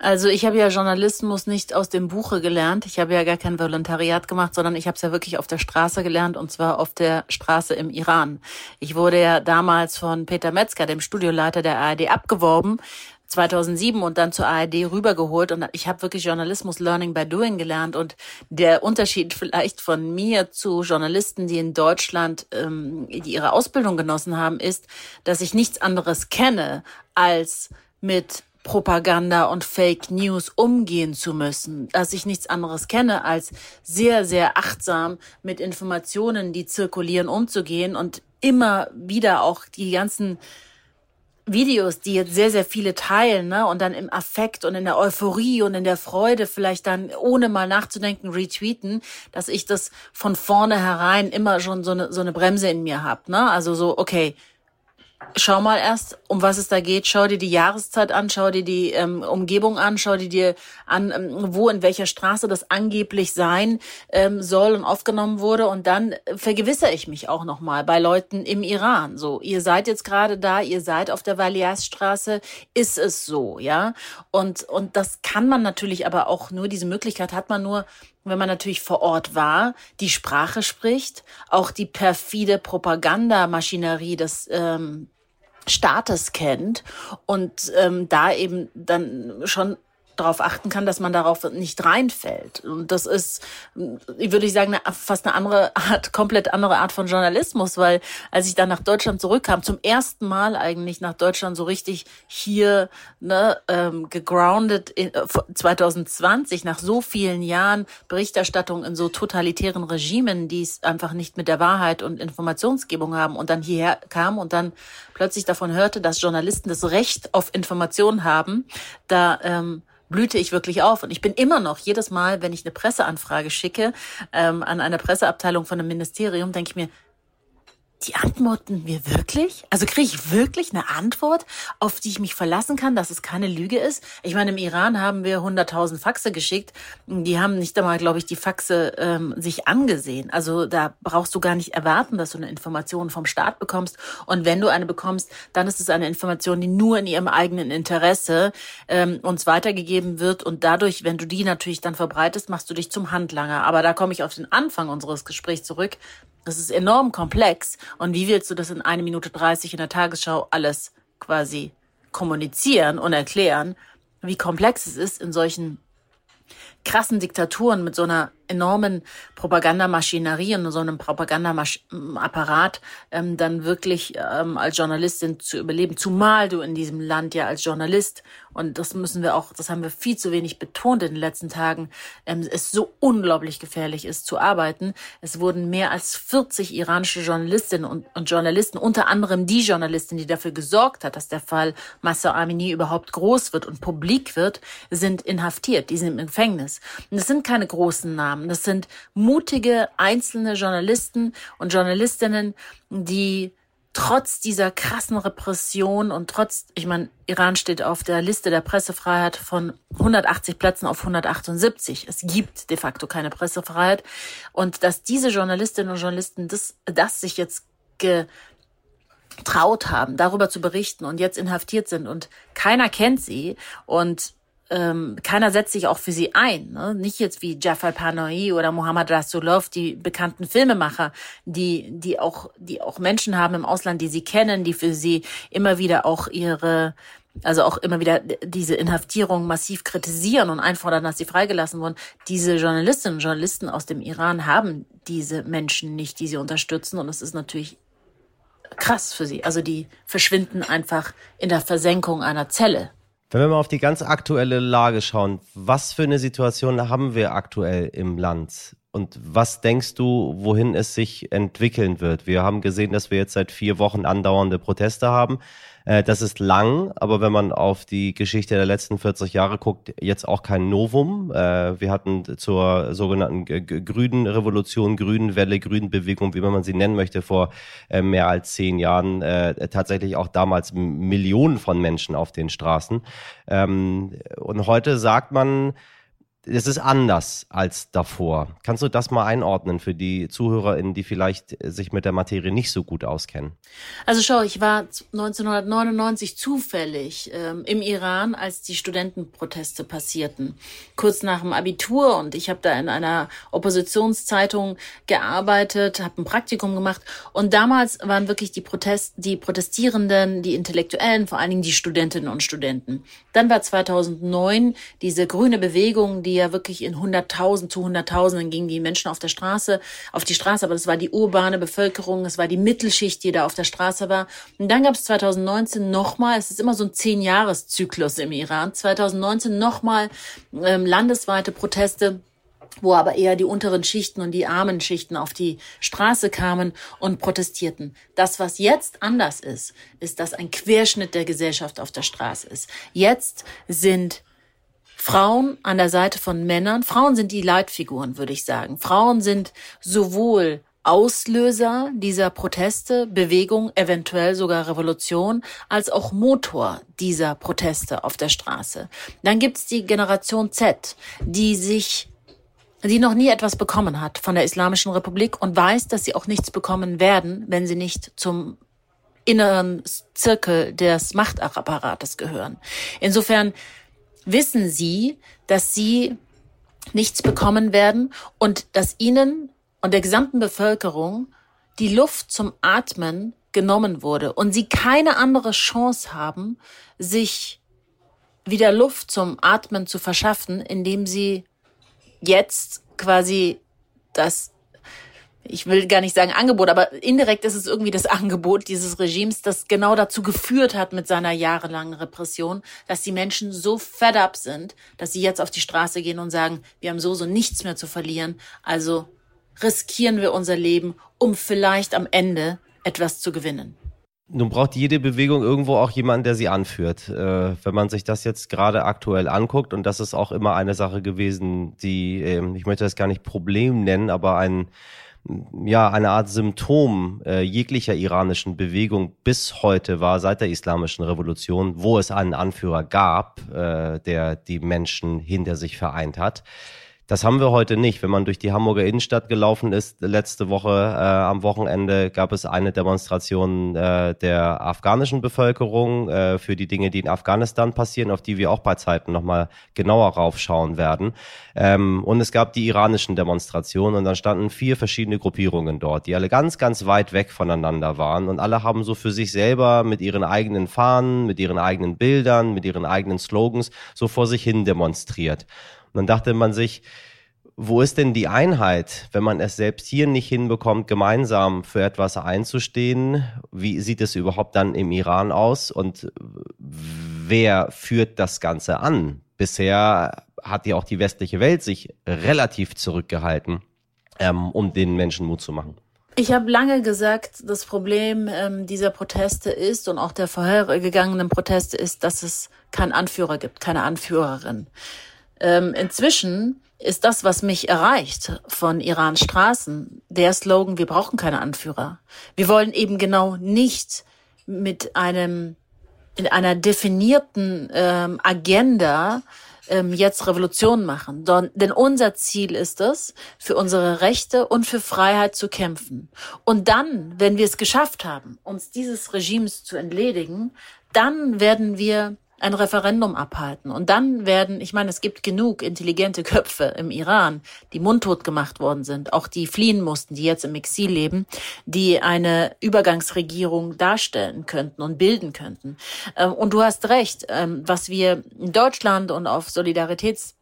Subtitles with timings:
[0.00, 2.86] Also ich habe ja Journalismus nicht aus dem Buche gelernt.
[2.86, 5.58] Ich habe ja gar kein Volontariat gemacht, sondern ich habe es ja wirklich auf der
[5.58, 8.40] Straße gelernt und zwar auf der Straße im Iran.
[8.78, 12.80] Ich wurde ja damals von Peter Metzger, dem Studioleiter der ARD, abgeworben
[13.26, 17.96] 2007 und dann zur ARD rübergeholt und ich habe wirklich Journalismus Learning by Doing gelernt
[17.96, 18.16] und
[18.50, 24.36] der Unterschied vielleicht von mir zu Journalisten, die in Deutschland ähm, die ihre Ausbildung genossen
[24.36, 24.86] haben, ist,
[25.24, 32.12] dass ich nichts anderes kenne als mit Propaganda und Fake News umgehen zu müssen, dass
[32.12, 33.50] ich nichts anderes kenne, als
[33.82, 40.38] sehr, sehr achtsam mit Informationen, die zirkulieren, umzugehen und immer wieder auch die ganzen
[41.46, 44.98] Videos, die jetzt sehr, sehr viele teilen, ne, und dann im Affekt und in der
[44.98, 49.00] Euphorie und in der Freude vielleicht dann, ohne mal nachzudenken, retweeten,
[49.32, 53.30] dass ich das von vornherein immer schon so eine, so eine Bremse in mir hab,
[53.30, 54.36] ne, also so, okay,
[55.36, 57.06] schau mal erst, um was es da geht.
[57.06, 60.54] Schau dir die Jahreszeit an, schau dir die ähm, Umgebung an, schau dir, dir
[60.86, 65.66] an, ähm, wo in welcher Straße das angeblich sein ähm, soll und aufgenommen wurde.
[65.68, 69.18] Und dann vergewissere ich mich auch nochmal bei Leuten im Iran.
[69.18, 72.40] So, ihr seid jetzt gerade da, ihr seid auf der Valias-Straße,
[72.74, 73.94] ist es so, ja?
[74.30, 77.86] Und, und das kann man natürlich aber auch nur, diese Möglichkeit hat man nur,
[78.28, 85.08] wenn man natürlich vor Ort war, die Sprache spricht, auch die perfide Propagandamaschinerie des ähm,
[85.66, 86.84] Staates kennt
[87.26, 89.76] und ähm, da eben dann schon
[90.20, 92.60] darauf achten kann, dass man darauf nicht reinfällt.
[92.64, 93.42] Und das ist,
[93.74, 98.46] würde ich sagen, eine, fast eine andere Art, komplett andere Art von Journalismus, weil als
[98.46, 103.58] ich dann nach Deutschland zurückkam, zum ersten Mal eigentlich nach Deutschland so richtig hier ne,
[103.68, 110.62] ähm, gegroundet in, äh, 2020, nach so vielen Jahren Berichterstattung in so totalitären Regimen, die
[110.62, 114.72] es einfach nicht mit der Wahrheit und Informationsgebung haben und dann hierher kam und dann
[115.14, 118.64] plötzlich davon hörte, dass Journalisten das Recht auf Information haben,
[119.08, 121.02] da ähm, blühte ich wirklich auf.
[121.02, 123.92] Und ich bin immer noch, jedes Mal, wenn ich eine Presseanfrage schicke
[124.32, 126.88] ähm, an eine Presseabteilung von einem Ministerium, denke ich mir,
[128.02, 129.64] die antworten wir wirklich?
[129.70, 131.46] Also kriege ich wirklich eine Antwort,
[131.80, 134.04] auf die ich mich verlassen kann, dass es keine Lüge ist?
[134.22, 136.72] Ich meine, im Iran haben wir 100.000 Faxe geschickt.
[137.06, 140.30] Die haben nicht einmal, glaube ich, die Faxe ähm, sich angesehen.
[140.30, 143.96] Also da brauchst du gar nicht erwarten, dass du eine Information vom Staat bekommst.
[144.26, 147.72] Und wenn du eine bekommst, dann ist es eine Information, die nur in ihrem eigenen
[147.72, 148.52] Interesse
[148.86, 150.44] ähm, uns weitergegeben wird.
[150.44, 153.64] Und dadurch, wenn du die natürlich dann verbreitest, machst du dich zum Handlanger.
[153.64, 155.96] Aber da komme ich auf den Anfang unseres Gesprächs zurück.
[156.48, 157.76] Das ist enorm komplex.
[157.96, 161.72] Und wie willst du das in eine Minute 30 in der Tagesschau alles quasi
[162.12, 163.76] kommunizieren und erklären,
[164.22, 165.78] wie komplex es ist, in solchen
[166.84, 169.02] krassen Diktaturen mit so einer enormen
[169.34, 172.80] Propagandamaschinerie und so einem Propagandaapparat
[173.10, 177.64] ähm, dann wirklich ähm, als Journalistin zu überleben, zumal du in diesem Land ja als
[177.64, 178.22] Journalist
[178.58, 181.48] und das müssen wir auch, das haben wir viel zu wenig betont in den letzten
[181.48, 181.90] Tagen,
[182.26, 184.94] ähm, es so unglaublich gefährlich ist zu arbeiten.
[185.20, 190.26] Es wurden mehr als 40 iranische Journalistinnen und, und Journalisten, unter anderem die Journalistin, die
[190.26, 195.22] dafür gesorgt hat, dass der Fall Massa Amini überhaupt groß wird und publik wird, sind
[195.22, 196.80] inhaftiert, die sind im Gefängnis.
[197.12, 202.54] Und das sind keine großen Namen, das sind mutige einzelne Journalisten und Journalistinnen,
[202.90, 203.52] die
[203.98, 209.34] trotz dieser krassen Repression und trotz, ich meine, Iran steht auf der Liste der Pressefreiheit
[209.36, 212.06] von 180 Plätzen auf 178.
[212.08, 214.04] Es gibt de facto keine Pressefreiheit.
[214.52, 217.64] Und dass diese Journalistinnen und Journalisten das, das sich jetzt
[217.98, 224.34] getraut haben, darüber zu berichten und jetzt inhaftiert sind und keiner kennt sie und
[224.70, 226.72] ähm, keiner setzt sich auch für sie ein.
[226.72, 226.94] Ne?
[226.94, 231.12] Nicht jetzt wie Jafar Panahi oder Mohammad Rasulov, die bekannten Filmemacher,
[231.46, 235.22] die, die auch, die auch Menschen haben im Ausland, die sie kennen, die für sie
[235.50, 236.94] immer wieder auch ihre
[237.44, 241.94] also auch immer wieder diese Inhaftierung massiv kritisieren und einfordern, dass sie freigelassen wurden.
[242.26, 246.98] Diese Journalistinnen und Journalisten aus dem Iran haben diese Menschen nicht, die sie unterstützen.
[246.98, 247.78] Und es ist natürlich
[248.76, 249.44] krass für sie.
[249.44, 252.90] Also die verschwinden einfach in der Versenkung einer Zelle.
[253.30, 257.32] Wenn wir mal auf die ganz aktuelle Lage schauen, was für eine Situation haben wir
[257.32, 258.74] aktuell im Land?
[258.90, 262.26] Und was denkst du, wohin es sich entwickeln wird?
[262.26, 265.40] Wir haben gesehen, dass wir jetzt seit vier Wochen andauernde Proteste haben.
[265.88, 269.94] Äh, das ist lang, aber wenn man auf die Geschichte der letzten 40 Jahre guckt,
[269.98, 271.32] jetzt auch kein Novum.
[271.32, 276.94] Äh, wir hatten zur sogenannten grünen Revolution, grünen Welle, grünen Bewegung, wie man sie nennen
[276.94, 277.50] möchte, vor
[277.88, 279.20] äh, mehr als zehn Jahren
[279.70, 283.02] tatsächlich auch damals Millionen von Menschen auf den Straßen.
[283.46, 285.74] Ähm, und heute sagt man,
[286.46, 288.48] es ist anders als davor.
[288.62, 292.70] Kannst du das mal einordnen für die ZuhörerInnen, die vielleicht sich mit der Materie nicht
[292.70, 293.52] so gut auskennen?
[294.06, 300.54] Also schau, ich war 1999 zufällig ähm, im Iran, als die Studentenproteste passierten.
[300.96, 306.74] Kurz nach dem Abitur und ich habe da in einer Oppositionszeitung gearbeitet, habe ein Praktikum
[306.74, 311.72] gemacht und damals waren wirklich die Protest, die Protestierenden, die Intellektuellen, vor allen Dingen die
[311.72, 313.04] Studentinnen und Studenten.
[313.38, 318.80] Dann war 2009 diese grüne Bewegung, die ja wirklich in hunderttausend zu hunderttausenden gingen die
[318.80, 319.78] Menschen auf der Straße,
[320.10, 323.46] auf die Straße, aber das war die urbane Bevölkerung, es war die Mittelschicht, die da
[323.46, 324.26] auf der Straße war.
[324.58, 329.56] Und dann gab es 2019 nochmal, es ist immer so ein Zehn-Jahres-Zyklus im Iran, 2019
[329.56, 330.10] nochmal
[330.52, 332.18] ähm, landesweite Proteste
[332.80, 337.18] wo aber eher die unteren Schichten und die armen Schichten auf die Straße kamen und
[337.18, 337.94] protestierten.
[338.14, 342.68] Das, was jetzt anders ist, ist, dass ein Querschnitt der Gesellschaft auf der Straße ist.
[342.92, 344.22] Jetzt sind
[344.96, 346.82] Frauen an der Seite von Männern.
[346.82, 348.78] Frauen sind die Leitfiguren, würde ich sagen.
[348.78, 358.04] Frauen sind sowohl Auslöser dieser Proteste, Bewegung, eventuell sogar Revolution, als auch Motor dieser Proteste
[358.04, 358.88] auf der Straße.
[359.22, 362.08] Dann gibt's die Generation Z, die sich
[362.82, 366.26] die noch nie etwas bekommen hat von der Islamischen Republik und weiß, dass sie auch
[366.26, 368.58] nichts bekommen werden, wenn sie nicht zum
[369.24, 369.82] inneren
[370.14, 372.56] Zirkel des Machtapparates gehören.
[373.00, 373.52] Insofern
[374.24, 376.16] wissen sie, dass sie
[376.92, 379.50] nichts bekommen werden und dass ihnen
[379.82, 381.28] und der gesamten Bevölkerung
[381.78, 386.58] die Luft zum Atmen genommen wurde und sie keine andere Chance haben,
[386.98, 387.60] sich
[388.44, 391.44] wieder Luft zum Atmen zu verschaffen, indem sie
[392.20, 393.60] jetzt quasi
[394.12, 394.52] das
[395.50, 399.42] ich will gar nicht sagen Angebot, aber indirekt ist es irgendwie das Angebot dieses Regimes,
[399.42, 404.36] das genau dazu geführt hat mit seiner jahrelangen Repression, dass die Menschen so fed up
[404.36, 407.64] sind, dass sie jetzt auf die Straße gehen und sagen, wir haben so so nichts
[407.64, 409.08] mehr zu verlieren, also
[409.62, 413.76] riskieren wir unser Leben, um vielleicht am Ende etwas zu gewinnen.
[414.30, 417.08] Nun braucht jede Bewegung irgendwo auch jemanden, der sie anführt.
[417.08, 420.74] Äh, wenn man sich das jetzt gerade aktuell anguckt, und das ist auch immer eine
[420.74, 424.68] Sache gewesen, die, äh, ich möchte das gar nicht Problem nennen, aber ein,
[425.64, 431.74] ja, eine Art Symptom äh, jeglicher iranischen Bewegung bis heute war, seit der Islamischen Revolution,
[431.76, 436.44] wo es einen Anführer gab, äh, der die Menschen hinter sich vereint hat.
[437.08, 438.02] Das haben wir heute nicht.
[438.02, 442.44] Wenn man durch die Hamburger Innenstadt gelaufen ist, letzte Woche äh, am Wochenende gab es
[442.44, 448.20] eine Demonstration äh, der afghanischen Bevölkerung äh, für die Dinge, die in Afghanistan passieren, auf
[448.20, 451.14] die wir auch bei Zeiten nochmal genauer raufschauen werden.
[451.56, 456.14] Ähm, und es gab die iranischen Demonstrationen und dann standen vier verschiedene Gruppierungen dort, die
[456.14, 460.02] alle ganz, ganz weit weg voneinander waren und alle haben so für sich selber mit
[460.02, 464.66] ihren eigenen Fahnen, mit ihren eigenen Bildern, mit ihren eigenen Slogans so vor sich hin
[464.66, 465.46] demonstriert.
[465.92, 466.82] Und dann dachte man sich,
[467.60, 472.16] wo ist denn die Einheit, wenn man es selbst hier nicht hinbekommt, gemeinsam für etwas
[472.16, 473.24] einzustehen?
[473.50, 475.72] Wie sieht es überhaupt dann im Iran aus?
[475.72, 476.12] Und
[476.58, 479.22] wer führt das Ganze an?
[479.36, 483.62] Bisher hat ja auch die westliche Welt sich relativ zurückgehalten,
[484.20, 485.76] ähm, um den Menschen Mut zu machen.
[486.14, 491.76] Ich habe lange gesagt, das Problem ähm, dieser Proteste ist und auch der vorhergegangenen Proteste
[491.76, 494.66] ist, dass es keinen Anführer gibt, keine Anführerin.
[495.40, 501.40] Ähm, inzwischen ist das, was mich erreicht von Irans Straßen, der Slogan, wir brauchen keine
[501.40, 501.98] Anführer.
[502.36, 504.04] Wir wollen eben genau nicht
[504.46, 505.56] mit einem,
[506.16, 509.22] in einer definierten ähm, Agenda
[509.68, 511.24] ähm, jetzt Revolution machen.
[511.24, 516.08] Don, denn unser Ziel ist es, für unsere Rechte und für Freiheit zu kämpfen.
[516.44, 520.52] Und dann, wenn wir es geschafft haben, uns dieses Regimes zu entledigen,
[520.92, 523.70] dann werden wir ein Referendum abhalten.
[523.70, 527.40] Und dann werden, ich meine, es gibt genug intelligente Köpfe im Iran,
[527.72, 531.26] die mundtot gemacht worden sind, auch die fliehen mussten, die jetzt im Exil leben,
[531.66, 535.76] die eine Übergangsregierung darstellen könnten und bilden könnten.
[536.16, 540.37] Ähm, und du hast recht, ähm, was wir in Deutschland und auf Solidaritäts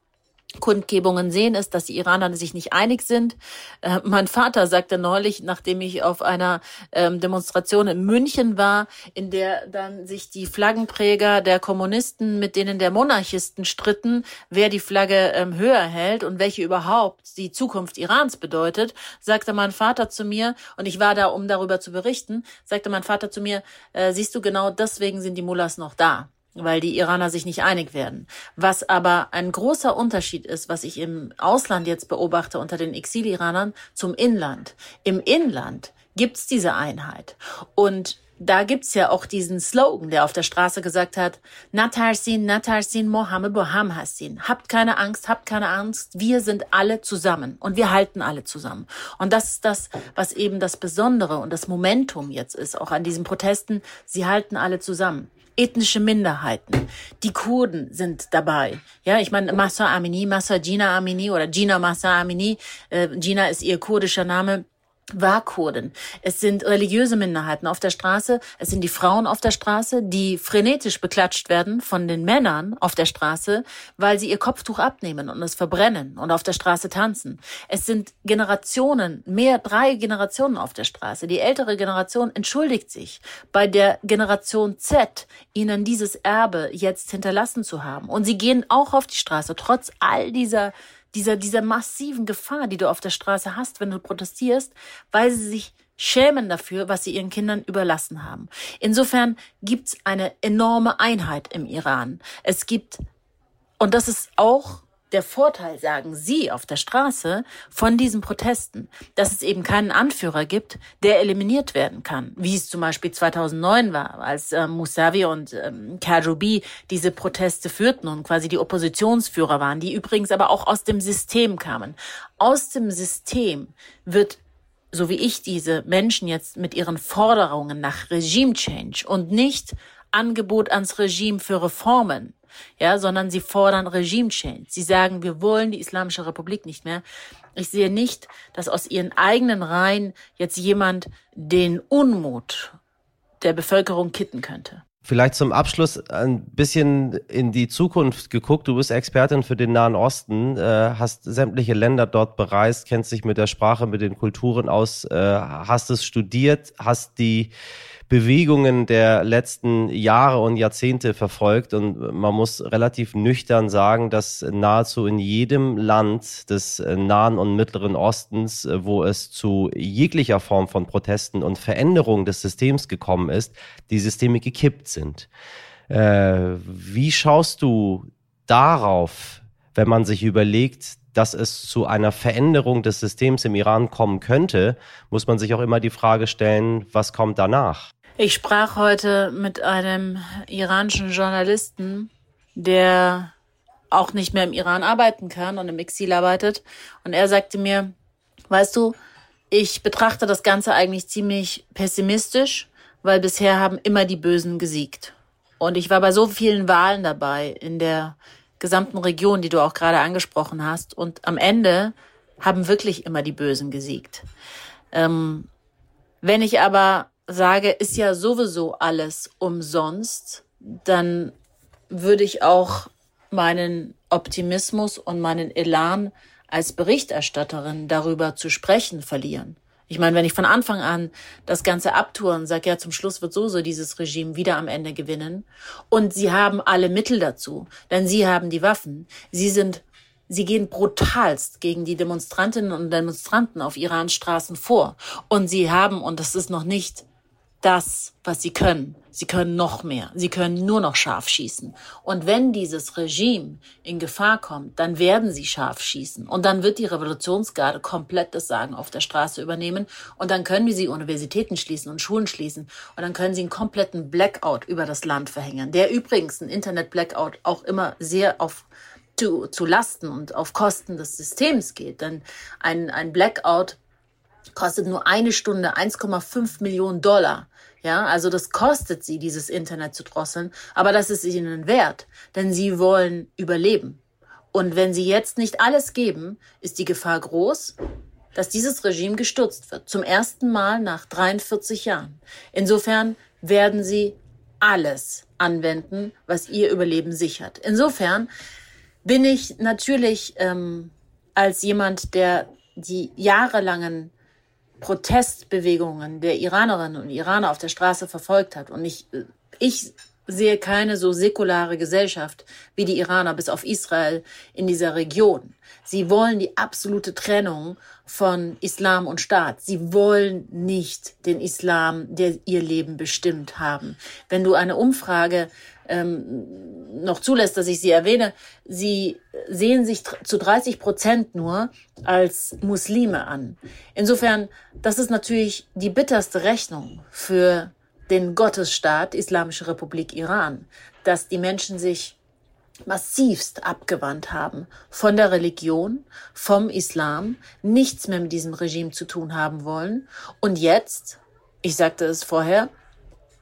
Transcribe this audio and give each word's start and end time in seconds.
Kundgebungen 0.60 1.30
sehen, 1.30 1.54
ist, 1.54 1.74
dass 1.74 1.84
die 1.84 1.96
Iraner 1.98 2.34
sich 2.36 2.54
nicht 2.54 2.72
einig 2.72 3.02
sind. 3.02 3.36
Äh, 3.80 4.00
mein 4.04 4.28
Vater 4.28 4.66
sagte 4.66 4.96
neulich, 4.98 5.42
nachdem 5.42 5.80
ich 5.80 6.02
auf 6.02 6.22
einer 6.22 6.60
ähm, 6.92 7.20
Demonstration 7.20 7.88
in 7.88 8.04
München 8.04 8.56
war, 8.56 8.86
in 9.14 9.30
der 9.30 9.66
dann 9.66 10.06
sich 10.06 10.30
die 10.30 10.46
Flaggenpräger 10.46 11.40
der 11.40 11.58
Kommunisten 11.58 12.38
mit 12.38 12.56
denen 12.56 12.78
der 12.78 12.90
Monarchisten 12.90 13.64
stritten, 13.64 14.24
wer 14.48 14.68
die 14.68 14.80
Flagge 14.80 15.32
ähm, 15.34 15.56
höher 15.58 15.82
hält 15.82 16.24
und 16.24 16.38
welche 16.38 16.62
überhaupt 16.62 17.36
die 17.36 17.50
Zukunft 17.50 17.98
Irans 17.98 18.36
bedeutet, 18.36 18.94
sagte 19.20 19.52
mein 19.52 19.72
Vater 19.72 20.08
zu 20.08 20.24
mir, 20.24 20.54
und 20.76 20.86
ich 20.86 21.00
war 21.00 21.14
da, 21.14 21.26
um 21.26 21.48
darüber 21.48 21.80
zu 21.80 21.92
berichten, 21.92 22.44
sagte 22.64 22.88
mein 22.88 23.02
Vater 23.02 23.30
zu 23.30 23.40
mir, 23.40 23.62
äh, 23.92 24.12
siehst 24.12 24.34
du 24.34 24.40
genau 24.40 24.70
deswegen 24.70 25.20
sind 25.20 25.34
die 25.34 25.42
Mullahs 25.42 25.78
noch 25.78 25.94
da 25.94 26.28
weil 26.64 26.80
die 26.80 26.96
Iraner 26.98 27.30
sich 27.30 27.46
nicht 27.46 27.62
einig 27.62 27.94
werden. 27.94 28.26
Was 28.56 28.88
aber 28.88 29.28
ein 29.32 29.52
großer 29.52 29.96
Unterschied 29.96 30.46
ist, 30.46 30.68
was 30.68 30.84
ich 30.84 30.98
im 30.98 31.32
Ausland 31.38 31.86
jetzt 31.86 32.08
beobachte 32.08 32.58
unter 32.58 32.76
den 32.76 32.94
Exil-Iranern 32.94 33.74
zum 33.94 34.14
Inland. 34.14 34.74
Im 35.04 35.20
Inland 35.20 35.92
gibt's 36.16 36.46
diese 36.46 36.74
Einheit. 36.74 37.36
Und 37.74 38.18
da 38.38 38.64
gibt's 38.64 38.92
ja 38.92 39.08
auch 39.08 39.24
diesen 39.24 39.60
Slogan, 39.60 40.10
der 40.10 40.24
auf 40.24 40.32
der 40.34 40.42
Straße 40.42 40.82
gesagt 40.82 41.16
hat, 41.16 41.40
Natarsin, 41.72 42.44
Natarsin, 42.44 43.08
Mohammed 43.08 43.54
Boham 43.54 43.96
Hassin. 43.96 44.46
Habt 44.46 44.68
keine 44.68 44.98
Angst, 44.98 45.28
habt 45.28 45.46
keine 45.46 45.68
Angst. 45.68 46.18
Wir 46.18 46.40
sind 46.40 46.66
alle 46.70 47.00
zusammen 47.00 47.56
und 47.60 47.76
wir 47.76 47.90
halten 47.90 48.20
alle 48.20 48.44
zusammen. 48.44 48.86
Und 49.18 49.32
das 49.32 49.52
ist 49.52 49.64
das, 49.64 49.88
was 50.14 50.32
eben 50.32 50.60
das 50.60 50.76
Besondere 50.76 51.38
und 51.38 51.50
das 51.50 51.66
Momentum 51.66 52.30
jetzt 52.30 52.54
ist, 52.54 52.78
auch 52.78 52.90
an 52.90 53.04
diesen 53.04 53.24
Protesten. 53.24 53.80
Sie 54.04 54.26
halten 54.26 54.56
alle 54.56 54.80
zusammen 54.80 55.30
ethnische 55.56 56.00
Minderheiten. 56.00 56.88
Die 57.22 57.32
Kurden 57.32 57.92
sind 57.92 58.28
dabei. 58.32 58.78
Ja, 59.04 59.18
ich 59.18 59.30
meine, 59.30 59.52
Massa 59.52 59.94
Amini, 59.94 60.26
Massa 60.26 60.58
Gina 60.58 60.96
Amini 60.96 61.30
oder 61.30 61.46
Gina 61.48 61.78
Massa 61.78 62.20
Amini. 62.20 62.58
Äh, 62.90 63.08
Gina 63.18 63.48
ist 63.48 63.62
ihr 63.62 63.78
kurdischer 63.78 64.24
Name. 64.24 64.64
War 65.12 65.44
Kurden. 65.44 65.92
Es 66.22 66.40
sind 66.40 66.64
religiöse 66.64 67.16
Minderheiten 67.16 67.66
auf 67.66 67.78
der 67.78 67.90
Straße. 67.90 68.40
Es 68.58 68.70
sind 68.70 68.80
die 68.80 68.88
Frauen 68.88 69.26
auf 69.26 69.40
der 69.40 69.52
Straße, 69.52 70.02
die 70.02 70.36
frenetisch 70.36 71.00
beklatscht 71.00 71.48
werden 71.48 71.80
von 71.80 72.08
den 72.08 72.24
Männern 72.24 72.76
auf 72.80 72.96
der 72.96 73.06
Straße, 73.06 73.62
weil 73.96 74.18
sie 74.18 74.28
ihr 74.28 74.38
Kopftuch 74.38 74.80
abnehmen 74.80 75.28
und 75.28 75.40
es 75.42 75.54
verbrennen 75.54 76.18
und 76.18 76.32
auf 76.32 76.42
der 76.42 76.54
Straße 76.54 76.88
tanzen. 76.88 77.38
Es 77.68 77.86
sind 77.86 78.14
Generationen, 78.24 79.22
mehr 79.26 79.58
drei 79.58 79.94
Generationen 79.94 80.56
auf 80.56 80.72
der 80.72 80.84
Straße. 80.84 81.28
Die 81.28 81.38
ältere 81.38 81.76
Generation 81.76 82.34
entschuldigt 82.34 82.90
sich 82.90 83.20
bei 83.52 83.68
der 83.68 84.00
Generation 84.02 84.78
Z, 84.78 85.28
ihnen 85.52 85.84
dieses 85.84 86.16
Erbe 86.16 86.70
jetzt 86.72 87.12
hinterlassen 87.12 87.62
zu 87.62 87.84
haben. 87.84 88.08
Und 88.08 88.24
sie 88.24 88.38
gehen 88.38 88.66
auch 88.68 88.92
auf 88.92 89.06
die 89.06 89.16
Straße, 89.16 89.54
trotz 89.54 89.92
all 90.00 90.32
dieser 90.32 90.72
dieser, 91.16 91.36
dieser 91.36 91.62
massiven 91.62 92.26
Gefahr, 92.26 92.68
die 92.68 92.76
du 92.76 92.90
auf 92.90 93.00
der 93.00 93.10
Straße 93.10 93.56
hast, 93.56 93.80
wenn 93.80 93.90
du 93.90 93.98
protestierst, 93.98 94.72
weil 95.10 95.30
sie 95.30 95.48
sich 95.48 95.74
schämen 95.96 96.50
dafür, 96.50 96.90
was 96.90 97.04
sie 97.04 97.12
ihren 97.12 97.30
Kindern 97.30 97.62
überlassen 97.62 98.22
haben. 98.22 98.48
Insofern 98.80 99.36
gibt's 99.62 99.96
eine 100.04 100.32
enorme 100.42 101.00
Einheit 101.00 101.52
im 101.54 101.64
Iran. 101.64 102.20
Es 102.42 102.66
gibt, 102.66 102.98
und 103.78 103.94
das 103.94 104.08
ist 104.08 104.30
auch 104.36 104.82
der 105.12 105.22
Vorteil, 105.22 105.78
sagen 105.78 106.14
Sie 106.14 106.50
auf 106.50 106.66
der 106.66 106.76
Straße, 106.76 107.44
von 107.70 107.96
diesen 107.96 108.20
Protesten, 108.20 108.88
dass 109.14 109.32
es 109.32 109.42
eben 109.42 109.62
keinen 109.62 109.90
Anführer 109.90 110.44
gibt, 110.44 110.78
der 111.02 111.20
eliminiert 111.20 111.74
werden 111.74 112.02
kann, 112.02 112.32
wie 112.36 112.56
es 112.56 112.68
zum 112.68 112.80
Beispiel 112.80 113.12
2009 113.12 113.92
war, 113.92 114.18
als 114.20 114.52
äh, 114.52 114.66
Mousavi 114.66 115.24
und 115.24 115.54
ähm, 115.54 115.98
Kajubi 116.00 116.62
diese 116.90 117.10
Proteste 117.10 117.68
führten 117.68 118.08
und 118.08 118.24
quasi 118.24 118.48
die 118.48 118.58
Oppositionsführer 118.58 119.60
waren, 119.60 119.80
die 119.80 119.94
übrigens 119.94 120.32
aber 120.32 120.50
auch 120.50 120.66
aus 120.66 120.84
dem 120.84 121.00
System 121.00 121.58
kamen. 121.58 121.94
Aus 122.38 122.70
dem 122.70 122.90
System 122.90 123.68
wird 124.04 124.38
so 124.92 125.08
wie 125.08 125.16
ich 125.16 125.42
diese 125.42 125.82
Menschen 125.82 126.26
jetzt 126.26 126.56
mit 126.56 126.74
ihren 126.74 126.96
Forderungen 126.96 127.80
nach 127.80 128.10
Regime 128.10 128.54
Change 128.54 129.04
und 129.06 129.30
nicht 129.30 129.74
Angebot 130.10 130.70
ans 130.70 130.98
Regime 130.98 131.38
für 131.38 131.62
Reformen 131.62 132.32
ja, 132.78 132.98
sondern 132.98 133.30
sie 133.30 133.40
fordern 133.40 133.86
Regime 133.86 134.28
Change. 134.28 134.64
Sie 134.68 134.82
sagen, 134.82 135.22
wir 135.22 135.40
wollen 135.40 135.70
die 135.70 135.80
Islamische 135.80 136.26
Republik 136.26 136.66
nicht 136.66 136.84
mehr. 136.84 137.02
Ich 137.54 137.68
sehe 137.68 137.90
nicht, 137.90 138.28
dass 138.52 138.68
aus 138.68 138.86
ihren 138.86 139.12
eigenen 139.12 139.62
Reihen 139.62 140.12
jetzt 140.36 140.56
jemand 140.56 141.08
den 141.34 141.80
Unmut 141.80 142.72
der 143.42 143.52
Bevölkerung 143.52 144.12
kitten 144.12 144.40
könnte. 144.40 144.82
Vielleicht 145.06 145.36
zum 145.36 145.52
Abschluss 145.52 146.00
ein 146.10 146.46
bisschen 146.46 147.12
in 147.28 147.52
die 147.52 147.68
Zukunft 147.68 148.28
geguckt. 148.28 148.66
Du 148.66 148.74
bist 148.74 148.90
Expertin 148.90 149.44
für 149.44 149.54
den 149.54 149.70
Nahen 149.70 149.94
Osten, 149.94 150.56
äh, 150.56 150.94
hast 150.98 151.22
sämtliche 151.22 151.74
Länder 151.74 152.08
dort 152.08 152.36
bereist, 152.36 152.88
kennst 152.88 153.12
dich 153.12 153.24
mit 153.24 153.38
der 153.38 153.46
Sprache, 153.46 153.86
mit 153.86 154.00
den 154.00 154.18
Kulturen 154.18 154.68
aus, 154.68 155.04
äh, 155.04 155.14
hast 155.14 155.90
es 155.90 156.04
studiert, 156.04 156.72
hast 156.80 157.20
die 157.20 157.50
Bewegungen 158.08 158.86
der 158.86 159.24
letzten 159.24 159.88
Jahre 159.88 160.40
und 160.40 160.56
Jahrzehnte 160.56 161.12
verfolgt 161.12 161.74
und 161.74 162.14
man 162.14 162.34
muss 162.34 162.60
relativ 162.60 163.16
nüchtern 163.16 163.68
sagen, 163.68 164.10
dass 164.10 164.42
nahezu 164.42 165.06
in 165.06 165.18
jedem 165.18 165.76
Land 165.76 166.48
des 166.48 166.78
Nahen 166.78 167.36
und 167.36 167.56
Mittleren 167.56 167.96
Ostens, 167.96 168.68
wo 168.70 169.02
es 169.02 169.32
zu 169.32 169.70
jeglicher 169.74 170.38
Form 170.38 170.68
von 170.68 170.86
Protesten 170.86 171.42
und 171.42 171.58
Veränderungen 171.58 172.24
des 172.24 172.42
Systems 172.42 172.86
gekommen 172.86 173.28
ist, 173.28 173.52
die 173.90 173.98
Systeme 173.98 174.38
gekippt 174.38 174.86
sind. 174.86 175.28
Äh, 175.88 176.58
wie 176.64 177.10
schaust 177.10 177.60
du 177.62 178.06
darauf, 178.46 179.42
wenn 179.74 179.88
man 179.88 180.04
sich 180.04 180.22
überlegt, 180.22 180.96
dass 181.16 181.32
es 181.32 181.62
zu 181.62 181.86
einer 181.86 182.12
Veränderung 182.12 182.82
des 182.82 183.00
Systems 183.00 183.44
im 183.46 183.54
Iran 183.54 183.90
kommen 183.90 184.20
könnte, 184.20 184.76
muss 185.10 185.26
man 185.26 185.38
sich 185.38 185.54
auch 185.54 185.60
immer 185.60 185.80
die 185.80 185.90
Frage 185.90 186.26
stellen, 186.26 186.84
was 186.92 187.12
kommt 187.12 187.38
danach? 187.38 187.90
Ich 188.18 188.32
sprach 188.32 188.76
heute 188.76 189.30
mit 189.30 189.62
einem 189.62 190.18
iranischen 190.48 191.10
Journalisten, 191.10 192.10
der 192.54 193.34
auch 193.90 194.14
nicht 194.14 194.32
mehr 194.32 194.44
im 194.44 194.54
Iran 194.54 194.82
arbeiten 194.82 195.28
kann 195.28 195.58
und 195.58 195.68
im 195.68 195.78
Exil 195.78 196.14
arbeitet. 196.14 196.62
Und 197.04 197.12
er 197.12 197.28
sagte 197.28 197.58
mir, 197.58 197.92
weißt 198.48 198.74
du, 198.74 198.94
ich 199.50 199.82
betrachte 199.82 200.24
das 200.24 200.42
Ganze 200.42 200.72
eigentlich 200.72 201.08
ziemlich 201.08 201.66
pessimistisch, 201.74 202.68
weil 203.02 203.20
bisher 203.20 203.60
haben 203.60 203.78
immer 203.82 204.06
die 204.06 204.16
Bösen 204.16 204.58
gesiegt. 204.58 205.12
Und 205.58 205.76
ich 205.76 205.90
war 205.90 206.00
bei 206.00 206.10
so 206.10 206.26
vielen 206.26 206.68
Wahlen 206.68 207.02
dabei 207.02 207.50
in 207.50 207.78
der 207.78 208.16
gesamten 208.58 208.96
Region, 208.96 209.42
die 209.42 209.50
du 209.50 209.60
auch 209.60 209.74
gerade 209.74 209.98
angesprochen 209.98 210.64
hast. 210.64 210.96
Und 210.96 211.28
am 211.28 211.36
Ende 211.36 211.92
haben 212.40 212.66
wirklich 212.66 213.04
immer 213.04 213.22
die 213.22 213.32
Bösen 213.32 213.70
gesiegt. 213.70 214.22
Ähm, 214.90 215.48
wenn 216.22 216.40
ich 216.40 216.60
aber 216.60 217.10
sage, 217.26 217.70
ist 217.70 217.96
ja 217.96 218.14
sowieso 218.14 218.74
alles 218.74 219.30
umsonst, 219.38 220.44
dann 220.60 221.32
würde 221.88 222.24
ich 222.24 222.42
auch 222.42 222.88
meinen 223.30 223.94
Optimismus 224.10 224.98
und 224.98 225.20
meinen 225.20 225.54
Elan 225.54 226.12
als 226.48 226.72
Berichterstatterin 226.72 227.88
darüber 227.88 228.36
zu 228.36 228.50
sprechen 228.50 229.02
verlieren. 229.02 229.56
Ich 229.88 229.98
meine, 230.00 230.16
wenn 230.16 230.24
ich 230.24 230.32
von 230.32 230.44
Anfang 230.44 230.80
an 230.80 231.10
das 231.44 231.62
Ganze 231.62 231.94
abtouren, 231.94 232.46
sag 232.46 232.66
ja, 232.66 232.76
zum 232.76 232.90
Schluss 232.90 233.22
wird 233.22 233.32
so 233.32 233.48
so 233.48 233.62
dieses 233.62 233.98
Regime 234.00 234.34
wieder 234.34 234.56
am 234.56 234.66
Ende 234.66 234.92
gewinnen. 234.92 235.44
Und 235.88 236.12
sie 236.12 236.32
haben 236.32 236.60
alle 236.60 236.88
Mittel 236.88 237.20
dazu, 237.20 237.66
denn 237.90 238.08
sie 238.08 238.26
haben 238.26 238.50
die 238.50 238.62
Waffen. 238.62 239.06
Sie 239.30 239.50
sind 239.50 239.82
Sie 240.28 240.44
gehen 240.44 240.68
brutalst 240.68 241.60
gegen 241.60 241.84
die 241.84 241.94
Demonstrantinnen 241.94 242.72
und 242.72 242.90
Demonstranten 242.90 243.62
auf 243.62 243.76
Irans 243.76 244.12
Straßen 244.12 244.56
vor. 244.56 244.96
Und 245.28 245.46
sie 245.46 245.70
haben, 245.70 246.02
und 246.02 246.18
das 246.18 246.34
ist 246.34 246.50
noch 246.50 246.64
nicht 246.64 247.04
das, 247.60 248.14
was 248.24 248.42
sie 248.42 248.52
können. 248.52 248.96
Sie 249.10 249.26
können 249.26 249.56
noch 249.56 249.82
mehr. 249.82 250.10
Sie 250.14 250.28
können 250.28 250.66
nur 250.66 250.82
noch 250.82 250.94
scharf 250.94 251.28
schießen. 251.28 251.74
Und 252.02 252.26
wenn 252.26 252.52
dieses 252.52 252.98
Regime 252.98 253.56
in 253.82 253.98
Gefahr 253.98 254.38
kommt, 254.38 254.78
dann 254.78 254.98
werden 254.98 255.32
sie 255.32 255.46
scharf 255.46 255.80
schießen. 255.80 256.28
Und 256.28 256.44
dann 256.44 256.62
wird 256.62 256.78
die 256.78 256.84
Revolutionsgarde 256.84 257.80
komplett 257.80 258.34
das 258.34 258.46
Sagen 258.46 258.74
auf 258.74 258.90
der 258.90 259.00
Straße 259.00 259.40
übernehmen. 259.40 259.86
Und 260.18 260.30
dann 260.30 260.44
können 260.44 260.70
sie 260.70 260.88
Universitäten 260.88 261.56
schließen 261.56 261.90
und 261.90 262.02
Schulen 262.02 262.26
schließen. 262.26 262.68
Und 262.94 263.02
dann 263.02 263.14
können 263.14 263.34
sie 263.34 263.40
einen 263.40 263.48
kompletten 263.48 264.10
Blackout 264.10 264.66
über 264.66 264.84
das 264.84 265.06
Land 265.06 265.30
verhängen. 265.30 265.72
Der 265.72 265.90
übrigens, 265.90 266.42
ein 266.42 266.50
Internet-Blackout, 266.50 267.38
auch 267.42 267.64
immer 267.64 267.96
sehr 267.98 268.38
auf 268.42 268.66
zu, 269.16 269.46
zu 269.46 269.64
Lasten 269.64 270.08
und 270.08 270.34
auf 270.34 270.52
Kosten 270.52 270.98
des 270.98 271.16
Systems 271.16 271.72
geht. 271.72 272.02
Denn 272.02 272.20
ein, 272.60 272.90
ein 272.90 273.14
Blackout 273.14 273.78
kostet 274.54 274.86
nur 274.86 275.06
eine 275.06 275.32
Stunde 275.32 275.76
1,5 275.76 276.62
Millionen 276.62 277.00
Dollar. 277.00 277.48
Ja, 277.82 278.06
also 278.06 278.30
das 278.30 278.50
kostet 278.50 279.04
sie, 279.04 279.18
dieses 279.18 279.48
Internet 279.48 279.94
zu 279.94 280.02
drosseln, 280.02 280.52
aber 280.74 280.92
das 280.92 281.10
ist 281.10 281.24
ihnen 281.24 281.66
wert, 281.66 282.06
denn 282.34 282.52
sie 282.52 282.78
wollen 282.78 283.30
überleben. 283.36 284.00
Und 284.50 284.74
wenn 284.74 284.94
sie 284.94 285.04
jetzt 285.04 285.38
nicht 285.38 285.60
alles 285.60 285.92
geben, 285.92 286.38
ist 286.60 286.78
die 286.78 286.84
Gefahr 286.84 287.20
groß, 287.20 287.76
dass 288.34 288.48
dieses 288.48 288.84
Regime 288.84 289.16
gestürzt 289.16 289.70
wird. 289.70 289.88
Zum 289.88 290.02
ersten 290.02 290.50
Mal 290.50 290.80
nach 290.80 291.06
43 291.06 291.84
Jahren. 291.84 292.18
Insofern 292.52 293.16
werden 293.40 293.84
sie 293.84 294.14
alles 294.58 295.26
anwenden, 295.38 296.12
was 296.26 296.48
ihr 296.48 296.70
Überleben 296.70 297.12
sichert. 297.12 297.58
Insofern 297.58 298.28
bin 299.04 299.24
ich 299.24 299.58
natürlich 299.58 300.34
ähm, 300.36 300.90
als 301.34 301.62
jemand, 301.62 302.14
der 302.14 302.48
die 302.74 303.12
jahrelangen 303.16 304.10
Protestbewegungen 304.80 306.20
der 306.20 306.36
Iranerinnen 306.38 307.02
und 307.02 307.10
Iraner 307.10 307.50
auf 307.50 307.58
der 307.58 307.68
Straße 307.68 308.08
verfolgt 308.08 308.56
hat. 308.56 308.70
Und 308.70 308.84
ich, 308.84 309.06
ich 309.58 309.92
sehe 310.26 310.58
keine 310.58 310.96
so 310.96 311.12
säkulare 311.12 311.78
Gesellschaft 311.78 312.44
wie 312.74 312.84
die 312.84 312.98
Iraner 312.98 313.34
bis 313.34 313.48
auf 313.48 313.64
Israel 313.64 314.24
in 314.54 314.66
dieser 314.66 314.94
Region. 314.94 315.54
Sie 315.84 316.10
wollen 316.10 316.38
die 316.38 316.56
absolute 316.56 317.14
Trennung 317.14 317.76
von 318.06 318.56
Islam 318.60 319.08
und 319.08 319.20
Staat. 319.20 319.60
Sie 319.60 319.92
wollen 319.92 320.48
nicht 320.50 321.26
den 321.26 321.40
Islam, 321.40 322.14
der 322.14 322.38
ihr 322.44 322.62
Leben 322.62 322.96
bestimmt 322.96 323.58
haben. 323.58 323.96
Wenn 324.28 324.44
du 324.44 324.54
eine 324.54 324.76
Umfrage 324.76 325.48
ähm, 325.88 327.04
noch 327.04 327.20
zulässt, 327.20 327.56
dass 327.56 327.66
ich 327.66 327.80
sie 327.80 327.90
erwähne, 327.90 328.32
sie 328.64 329.18
sehen 329.48 329.84
sich 329.84 330.02
zu 330.24 330.38
30 330.38 330.78
Prozent 330.78 331.34
nur 331.34 331.70
als 332.04 332.56
Muslime 332.62 333.26
an. 333.26 333.58
Insofern, 333.94 334.48
das 334.80 334.98
ist 334.98 335.10
natürlich 335.10 335.66
die 335.74 335.90
bitterste 335.90 336.44
Rechnung 336.44 337.00
für 337.10 337.72
den 338.10 338.36
Gottesstaat 338.36 339.16
Islamische 339.16 339.66
Republik 339.66 340.14
Iran, 340.14 340.66
dass 341.02 341.26
die 341.26 341.38
Menschen 341.38 341.78
sich 341.78 342.15
massivst 342.84 343.64
abgewandt 343.64 344.32
haben 344.32 344.66
von 344.90 345.16
der 345.16 345.30
Religion, 345.30 346.04
vom 346.34 346.68
Islam, 346.68 347.36
nichts 347.62 348.08
mehr 348.08 348.20
mit 348.20 348.32
diesem 348.32 348.54
Regime 348.54 348.90
zu 348.90 349.06
tun 349.06 349.34
haben 349.34 349.64
wollen 349.64 350.08
und 350.40 350.58
jetzt, 350.58 351.18
ich 351.62 351.76
sagte 351.76 352.04
es 352.04 352.24
vorher, 352.24 352.68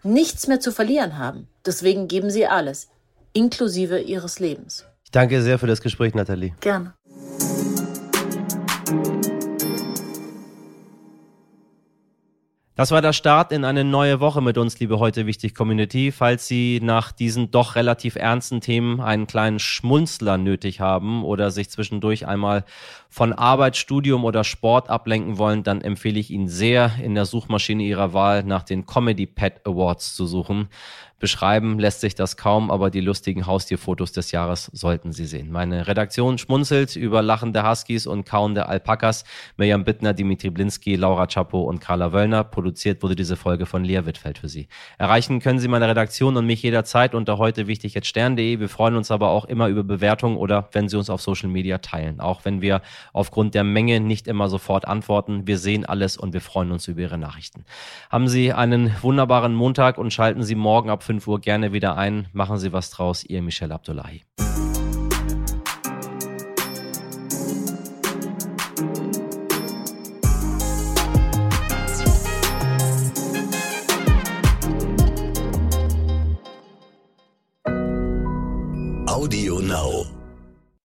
nichts 0.04 0.46
mehr 0.46 0.60
zu 0.60 0.70
verlieren 0.70 1.18
haben. 1.18 1.48
Deswegen 1.66 2.08
geben 2.08 2.30
sie 2.30 2.46
alles, 2.46 2.88
inklusive 3.32 3.98
ihres 3.98 4.38
Lebens. 4.38 4.84
Ich 5.04 5.10
danke 5.10 5.42
sehr 5.42 5.58
für 5.58 5.66
das 5.66 5.80
Gespräch, 5.80 6.14
Nathalie. 6.14 6.54
Gerne. 6.60 6.94
Das 12.76 12.90
war 12.90 13.00
der 13.00 13.12
Start 13.12 13.52
in 13.52 13.64
eine 13.64 13.84
neue 13.84 14.18
Woche 14.18 14.40
mit 14.40 14.58
uns, 14.58 14.80
liebe 14.80 14.98
heute 14.98 15.26
wichtig 15.26 15.54
Community. 15.54 16.10
Falls 16.10 16.48
Sie 16.48 16.80
nach 16.82 17.12
diesen 17.12 17.52
doch 17.52 17.76
relativ 17.76 18.16
ernsten 18.16 18.60
Themen 18.60 19.00
einen 19.00 19.28
kleinen 19.28 19.60
Schmunzler 19.60 20.38
nötig 20.38 20.80
haben 20.80 21.22
oder 21.22 21.52
sich 21.52 21.70
zwischendurch 21.70 22.26
einmal 22.26 22.64
von 23.08 23.32
Arbeit, 23.32 23.76
Studium 23.76 24.24
oder 24.24 24.42
Sport 24.42 24.90
ablenken 24.90 25.38
wollen, 25.38 25.62
dann 25.62 25.82
empfehle 25.82 26.18
ich 26.18 26.32
Ihnen 26.32 26.48
sehr, 26.48 26.90
in 27.00 27.14
der 27.14 27.26
Suchmaschine 27.26 27.84
Ihrer 27.84 28.12
Wahl 28.12 28.42
nach 28.42 28.64
den 28.64 28.86
Comedy 28.86 29.26
Pet 29.26 29.64
Awards 29.64 30.16
zu 30.16 30.26
suchen. 30.26 30.68
Beschreiben 31.20 31.78
lässt 31.78 32.02
sich 32.02 32.14
das 32.14 32.36
kaum, 32.36 32.70
aber 32.70 32.90
die 32.90 33.00
lustigen 33.00 33.46
Haustierfotos 33.46 34.12
des 34.12 34.30
Jahres 34.32 34.66
sollten 34.74 35.12
Sie 35.12 35.24
sehen. 35.24 35.50
Meine 35.50 35.86
Redaktion 35.86 36.36
schmunzelt 36.36 36.96
über 36.96 37.22
lachende 37.22 37.66
Huskies 37.66 38.06
und 38.06 38.26
kauende 38.26 38.68
Alpakas. 38.68 39.24
Mirjam 39.56 39.84
Bittner, 39.84 40.12
Dimitri 40.12 40.50
Blinski, 40.50 40.96
Laura 40.96 41.26
Chapo 41.26 41.62
und 41.62 41.80
Carla 41.80 42.12
Wöllner. 42.12 42.44
Produziert 42.64 43.02
wurde 43.02 43.14
diese 43.14 43.36
Folge 43.36 43.66
von 43.66 43.84
Lea 43.84 44.06
Wittfeld 44.06 44.38
für 44.38 44.48
Sie. 44.48 44.68
Erreichen 44.96 45.38
können 45.38 45.58
Sie 45.58 45.68
meine 45.68 45.86
Redaktion 45.86 46.38
und 46.38 46.46
mich 46.46 46.62
jederzeit 46.62 47.14
unter 47.14 47.36
heute 47.36 47.66
wichtig 47.66 47.92
jetzt 47.92 48.06
stern.de. 48.06 48.58
Wir 48.58 48.70
freuen 48.70 48.96
uns 48.96 49.10
aber 49.10 49.28
auch 49.28 49.44
immer 49.44 49.68
über 49.68 49.84
Bewertungen 49.84 50.38
oder 50.38 50.70
wenn 50.72 50.88
Sie 50.88 50.96
uns 50.96 51.10
auf 51.10 51.20
Social 51.20 51.50
Media 51.50 51.76
teilen. 51.76 52.20
Auch 52.20 52.46
wenn 52.46 52.62
wir 52.62 52.80
aufgrund 53.12 53.54
der 53.54 53.64
Menge 53.64 54.00
nicht 54.00 54.26
immer 54.26 54.48
sofort 54.48 54.88
antworten. 54.88 55.46
Wir 55.46 55.58
sehen 55.58 55.84
alles 55.84 56.16
und 56.16 56.32
wir 56.32 56.40
freuen 56.40 56.72
uns 56.72 56.88
über 56.88 57.02
Ihre 57.02 57.18
Nachrichten. 57.18 57.66
Haben 58.08 58.28
Sie 58.28 58.54
einen 58.54 58.94
wunderbaren 59.02 59.54
Montag 59.54 59.98
und 59.98 60.10
schalten 60.10 60.42
Sie 60.42 60.54
morgen 60.54 60.88
ab 60.88 61.02
5 61.02 61.28
Uhr 61.28 61.42
gerne 61.42 61.74
wieder 61.74 61.98
ein. 61.98 62.28
Machen 62.32 62.56
Sie 62.56 62.72
was 62.72 62.88
draus, 62.88 63.24
Ihr 63.24 63.42
Michel 63.42 63.72
Abdullahi. 63.72 64.22
Audio 79.74 80.04
Now. 80.04 80.13